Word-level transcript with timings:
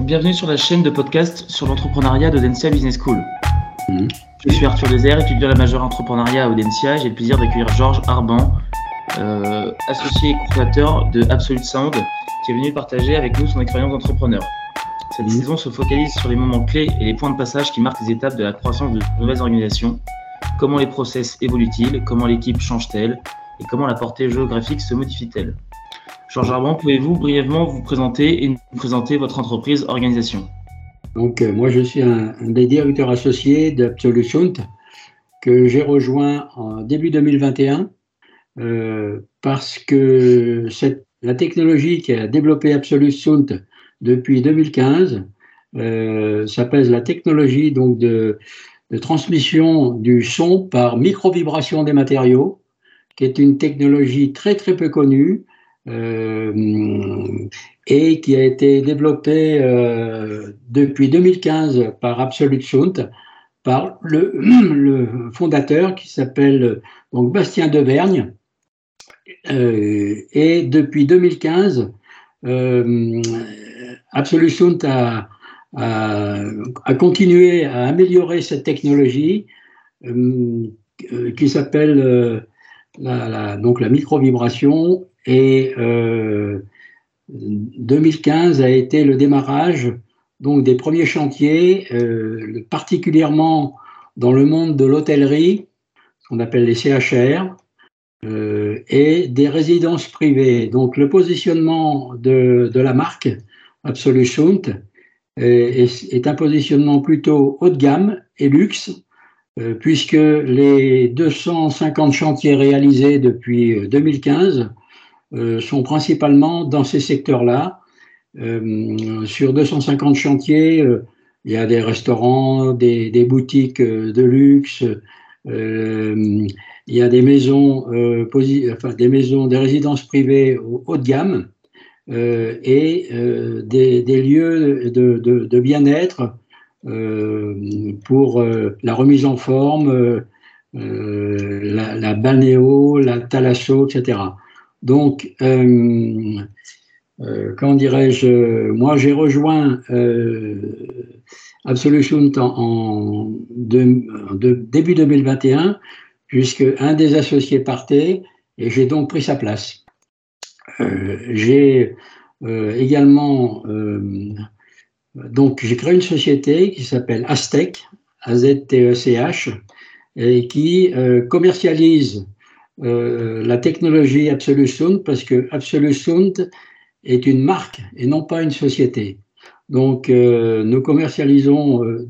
Bienvenue 0.00 0.32
sur 0.32 0.46
la 0.46 0.56
chaîne 0.56 0.82
de 0.82 0.90
podcast 0.90 1.50
sur 1.50 1.66
l'entrepreneuriat 1.66 2.30
d'Audencia 2.30 2.70
Business 2.70 2.96
School. 2.98 3.20
Mhm. 3.88 4.08
Je 4.46 4.52
suis 4.52 4.64
Arthur 4.64 4.88
Désert, 4.88 5.20
étudiant 5.20 5.48
à 5.48 5.52
la 5.52 5.58
majeure 5.58 5.82
entrepreneuriat 5.82 6.44
à 6.44 6.48
Audencia. 6.48 6.96
J'ai 6.98 7.08
le 7.08 7.14
plaisir 7.14 7.36
d'accueillir 7.36 7.68
Georges 7.70 8.00
Arban, 8.06 8.52
euh, 9.18 9.72
associé 9.88 10.30
et 10.30 10.54
fondateur 10.54 11.10
de 11.10 11.24
Absolute 11.30 11.64
Sound, 11.64 11.94
qui 11.94 12.52
est 12.52 12.54
venu 12.54 12.72
partager 12.72 13.16
avec 13.16 13.38
nous 13.40 13.48
son 13.48 13.60
expérience 13.60 13.90
d'entrepreneur. 13.90 14.42
Cette 15.16 15.26
mhm. 15.26 15.32
saison 15.32 15.56
se 15.56 15.68
focalise 15.68 16.12
sur 16.14 16.28
les 16.28 16.36
moments 16.36 16.64
clés 16.64 16.88
et 17.00 17.04
les 17.04 17.14
points 17.14 17.30
de 17.30 17.36
passage 17.36 17.72
qui 17.72 17.80
marquent 17.80 18.00
les 18.02 18.12
étapes 18.12 18.36
de 18.36 18.44
la 18.44 18.52
croissance 18.52 18.92
de 18.92 19.00
nouvelles 19.18 19.40
organisations. 19.40 19.98
Comment 20.60 20.78
les 20.78 20.86
process 20.86 21.36
évoluent-ils? 21.40 22.04
Comment 22.04 22.26
l'équipe 22.26 22.60
change-t-elle? 22.60 23.20
Et 23.60 23.64
comment 23.64 23.86
la 23.86 23.94
portée 23.94 24.30
géographique 24.30 24.80
se 24.80 24.94
modifie-t-elle? 24.94 25.54
Georges 26.28 26.50
Arban, 26.50 26.74
pouvez-vous 26.74 27.16
brièvement 27.16 27.64
vous 27.64 27.82
présenter 27.82 28.44
et 28.44 28.48
nous 28.48 28.58
présenter 28.76 29.16
votre 29.16 29.38
entreprise 29.38 29.86
organisation? 29.88 30.46
Donc, 31.14 31.40
euh, 31.40 31.52
moi, 31.52 31.70
je 31.70 31.80
suis 31.80 32.02
un, 32.02 32.34
des 32.42 32.66
directeurs 32.66 33.08
associés 33.08 33.72
d'Absolution 33.72 34.52
que 35.40 35.66
j'ai 35.68 35.80
rejoint 35.80 36.50
en 36.54 36.82
début 36.82 37.10
2021 37.10 37.90
euh, 38.58 39.20
parce 39.40 39.78
que 39.78 40.66
la 41.22 41.34
technologie 41.34 42.02
qui 42.02 42.12
a 42.12 42.26
développé 42.26 42.74
Absolute 42.74 43.54
depuis 44.02 44.42
2015 44.42 45.24
euh, 45.76 46.46
s'appelle 46.46 46.90
la 46.90 47.00
technologie 47.00 47.72
donc 47.72 47.96
de, 47.96 48.38
de, 48.90 48.98
transmission 48.98 49.92
du 49.92 50.22
son 50.22 50.66
par 50.66 50.98
micro-vibration 50.98 51.84
des 51.84 51.94
matériaux, 51.94 52.60
qui 53.16 53.24
est 53.24 53.38
une 53.38 53.56
technologie 53.56 54.32
très 54.34 54.56
très 54.56 54.76
peu 54.76 54.90
connue 54.90 55.44
euh, 55.44 55.47
et 57.88 58.20
qui 58.20 58.36
a 58.36 58.44
été 58.44 58.82
développé 58.82 59.60
euh, 59.60 60.52
depuis 60.68 61.08
2015 61.08 61.92
par 62.00 62.20
Absolute 62.20 62.62
Sound, 62.62 63.10
par 63.62 63.98
le, 64.02 65.30
fondateur 65.32 65.94
qui 65.94 66.08
s'appelle 66.08 66.82
donc 67.12 67.32
Bastien 67.32 67.68
Devergne. 67.68 68.32
Euh, 69.50 70.16
et 70.32 70.62
depuis 70.62 71.06
2015, 71.06 71.92
euh, 72.46 73.22
Absolute 74.12 74.50
Sound 74.50 74.84
a, 74.84 75.28
continué 76.98 77.64
à 77.64 77.84
améliorer 77.84 78.40
cette 78.42 78.64
technologie 78.64 79.46
euh, 80.04 80.70
qui 81.36 81.48
s'appelle 81.48 82.46
la, 83.00 83.56
donc 83.56 83.80
la 83.80 83.88
micro-vibration 83.88 85.06
et 85.26 85.74
2015 87.28 88.60
euh, 88.60 88.64
a 88.64 88.68
été 88.68 89.04
le 89.04 89.16
démarrage 89.16 89.92
donc 90.40 90.62
des 90.62 90.76
premiers 90.76 91.06
chantiers, 91.06 91.88
euh, 91.92 92.64
particulièrement 92.70 93.76
dans 94.16 94.32
le 94.32 94.44
monde 94.44 94.76
de 94.76 94.84
l'hôtellerie, 94.84 95.66
qu'on 96.28 96.38
appelle 96.38 96.64
les 96.64 96.74
CHR, 96.74 97.56
euh, 98.24 98.78
et 98.88 99.28
des 99.28 99.48
résidences 99.48 100.08
privées. 100.08 100.68
Donc 100.68 100.96
le 100.96 101.08
positionnement 101.08 102.14
de, 102.14 102.70
la 102.74 102.94
marque 102.94 103.28
Absolution 103.84 104.60
est, 105.36 106.12
est, 106.12 106.26
un 106.26 106.34
positionnement 106.34 107.00
plutôt 107.00 107.58
haut 107.60 107.70
de 107.70 107.76
gamme 107.76 108.20
et 108.38 108.48
luxe, 108.48 108.90
puisque 109.80 110.12
les 110.12 111.08
250 111.08 112.12
chantiers 112.12 112.54
réalisés 112.54 113.18
depuis 113.18 113.88
2015 113.88 114.70
euh, 115.34 115.60
sont 115.60 115.82
principalement 115.82 116.64
dans 116.64 116.84
ces 116.84 117.00
secteurs-là. 117.00 117.80
Euh, 118.38 119.26
sur 119.26 119.52
250 119.52 120.14
chantiers, 120.14 120.80
euh, 120.80 121.04
il 121.44 121.52
y 121.52 121.56
a 121.56 121.66
des 121.66 121.80
restaurants, 121.80 122.72
des, 122.72 123.26
boutiques 123.28 123.82
de 123.82 124.22
luxe, 124.22 124.84
il 125.44 126.48
y 126.86 127.02
a 127.02 127.08
des 127.08 127.22
maisons, 127.22 127.86
enfin, 128.72 128.94
des 128.94 129.08
maisons, 129.08 129.46
des 129.46 129.56
résidences 129.56 130.02
privées 130.02 130.58
haut 130.58 130.96
de 130.96 131.02
gamme 131.02 131.48
et 132.08 133.08
des, 133.64 134.22
lieux 134.22 134.90
de 134.90 135.60
bien-être 135.60 136.34
pour 138.04 138.42
la 138.82 138.94
remise 138.94 139.24
en 139.24 139.36
forme, 139.36 140.24
la, 140.72 141.94
la 141.94 142.14
balnéo, 142.14 142.98
la 142.98 143.20
thalasso, 143.20 143.88
etc. 143.88 144.18
Donc, 144.82 145.34
euh, 145.42 146.40
euh, 147.20 147.54
comment 147.56 147.74
dirais-je, 147.74 148.70
moi 148.70 148.96
j'ai 148.96 149.12
rejoint 149.12 149.80
euh, 149.90 150.86
Absolution 151.64 152.30
en, 152.36 153.32
début 153.50 154.94
2021, 154.94 155.80
puisque 156.26 156.64
un 156.78 156.94
des 156.94 157.14
associés 157.16 157.60
partait 157.60 158.22
et 158.56 158.70
j'ai 158.70 158.86
donc 158.86 159.10
pris 159.10 159.22
sa 159.22 159.34
place. 159.34 159.84
Euh, 160.80 161.18
j'ai 161.30 161.96
également 162.40 163.64
donc 165.14 165.60
j'ai 165.64 165.76
créé 165.76 165.94
une 165.94 166.02
société 166.02 166.72
qui 166.72 166.84
s'appelle 166.84 167.24
Aztec, 167.28 167.84
A-Z-T-E-C-H, 168.22 169.54
et 170.16 170.48
qui 170.48 170.92
commercialise 171.28 172.26
euh, 172.84 173.42
la 173.44 173.58
technologie 173.58 174.30
Absolute 174.30 175.02
parce 175.04 175.24
que 175.24 175.48
Absolute 175.50 176.48
est 177.04 177.26
une 177.26 177.42
marque 177.42 177.80
et 177.96 178.06
non 178.06 178.22
pas 178.22 178.42
une 178.42 178.52
société. 178.52 179.18
Donc, 179.68 180.08
euh, 180.08 180.62
nous 180.62 180.80
commercialisons 180.80 181.84
euh, 181.84 182.08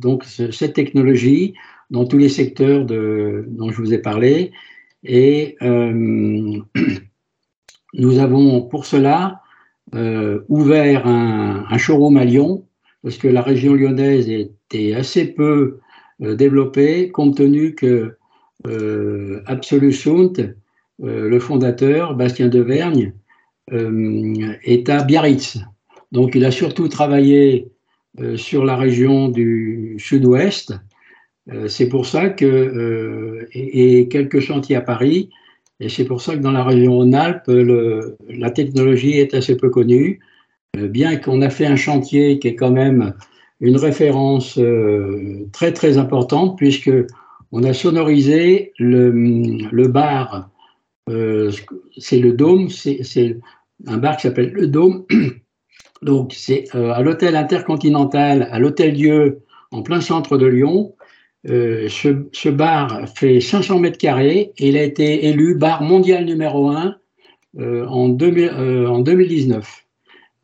cette 0.51 0.75
technologie 0.75 1.55
dans 1.91 2.05
tous 2.05 2.19
les 2.19 2.29
secteurs 2.29 2.85
dont 2.85 3.71
je 3.71 3.77
vous 3.77 3.95
ai 3.95 3.99
parlé 3.99 4.53
et 5.05 5.57
nous 5.63 6.63
avons 7.95 8.63
pour 8.63 8.85
cela 8.85 9.41
ouvert 10.49 11.07
un, 11.07 11.65
un, 11.71 11.79
showroom 11.79 12.19
à 12.19 12.27
Lyon 12.27 12.67
parce 13.03 13.17
que 13.19 13.29
la 13.29 13.43
région 13.43 13.75
lyonnaise 13.75 14.29
était 14.29 14.95
assez 14.95 15.27
peu 15.27 15.81
développée 16.21 17.11
compte 17.11 17.37
tenu 17.37 17.75
que 17.75 18.17
euh, 18.67 19.43
euh, 21.05 21.29
le 21.29 21.39
fondateur, 21.39 22.15
Bastien 22.15 22.49
Devergne, 22.49 23.13
euh, 23.73 24.57
est 24.65 24.89
à 24.89 25.05
Biarritz. 25.05 25.59
Donc 26.13 26.35
il 26.35 26.45
a 26.45 26.51
surtout 26.51 26.89
travaillé 26.89 27.69
euh, 28.21 28.37
sur 28.37 28.65
la 28.65 28.77
région 28.77 29.29
du 29.29 29.97
sud-ouest. 29.99 30.75
c'est 31.67 31.89
pour 31.89 32.05
ça 32.05 32.29
que, 32.29 33.49
et, 33.53 34.09
quelques 34.09 34.41
chantiers 34.41 34.77
à 34.77 34.83
Paris, 34.83 35.31
et 35.81 35.89
c'est 35.89 36.05
pour 36.05 36.21
ça 36.21 36.37
que 36.37 36.43
dans 36.43 36.53
la 36.53 36.63
région 36.63 36.93
Rhône-Alpes, 36.97 37.49
la 38.29 38.51
technologie 38.51 39.19
est 39.19 39.33
assez 39.33 39.57
peu 39.57 39.71
connue, 39.71 40.21
bien 40.77 41.17
qu'on 41.17 41.43
a 41.43 41.51
fait 41.51 41.67
un 41.67 41.77
chantier 41.77 42.39
qui 42.39 42.49
est 42.49 42.55
quand 42.55 42.71
même 42.71 43.15
une 43.61 43.77
référence 43.77 44.59
très 45.53 45.73
très 45.73 45.99
importante, 45.99 46.57
puisque 46.57 46.91
on 47.53 47.65
a 47.65 47.73
sonorisé 47.73 48.73
le, 48.79 49.89
bar 49.89 50.51
euh, 51.09 51.51
c'est 51.97 52.19
le 52.19 52.33
Dôme, 52.33 52.69
c'est 52.69 53.39
un 53.87 53.97
bar 53.97 54.17
qui 54.17 54.23
s'appelle 54.23 54.53
le 54.53 54.67
Dôme. 54.67 55.07
Donc, 56.03 56.33
c'est 56.35 56.65
euh, 56.75 56.93
à 56.93 57.03
l'hôtel 57.03 57.35
intercontinental, 57.35 58.49
à 58.53 58.59
l'hôtel 58.59 58.93
Dieu, 58.95 59.41
en 59.71 59.83
plein 59.83 60.01
centre 60.01 60.37
de 60.37 60.47
Lyon. 60.47 60.95
Euh, 61.49 61.89
ce, 61.89 62.49
bar 62.49 63.09
fait 63.15 63.41
500 63.41 63.79
mètres 63.79 63.99
carrés 63.99 64.53
et 64.59 64.69
il 64.69 64.77
a 64.77 64.83
été 64.83 65.27
élu 65.27 65.55
bar 65.55 65.83
mondial 65.83 66.25
numéro 66.25 66.69
1 66.69 66.97
en, 67.59 68.09
2019. 68.09 69.87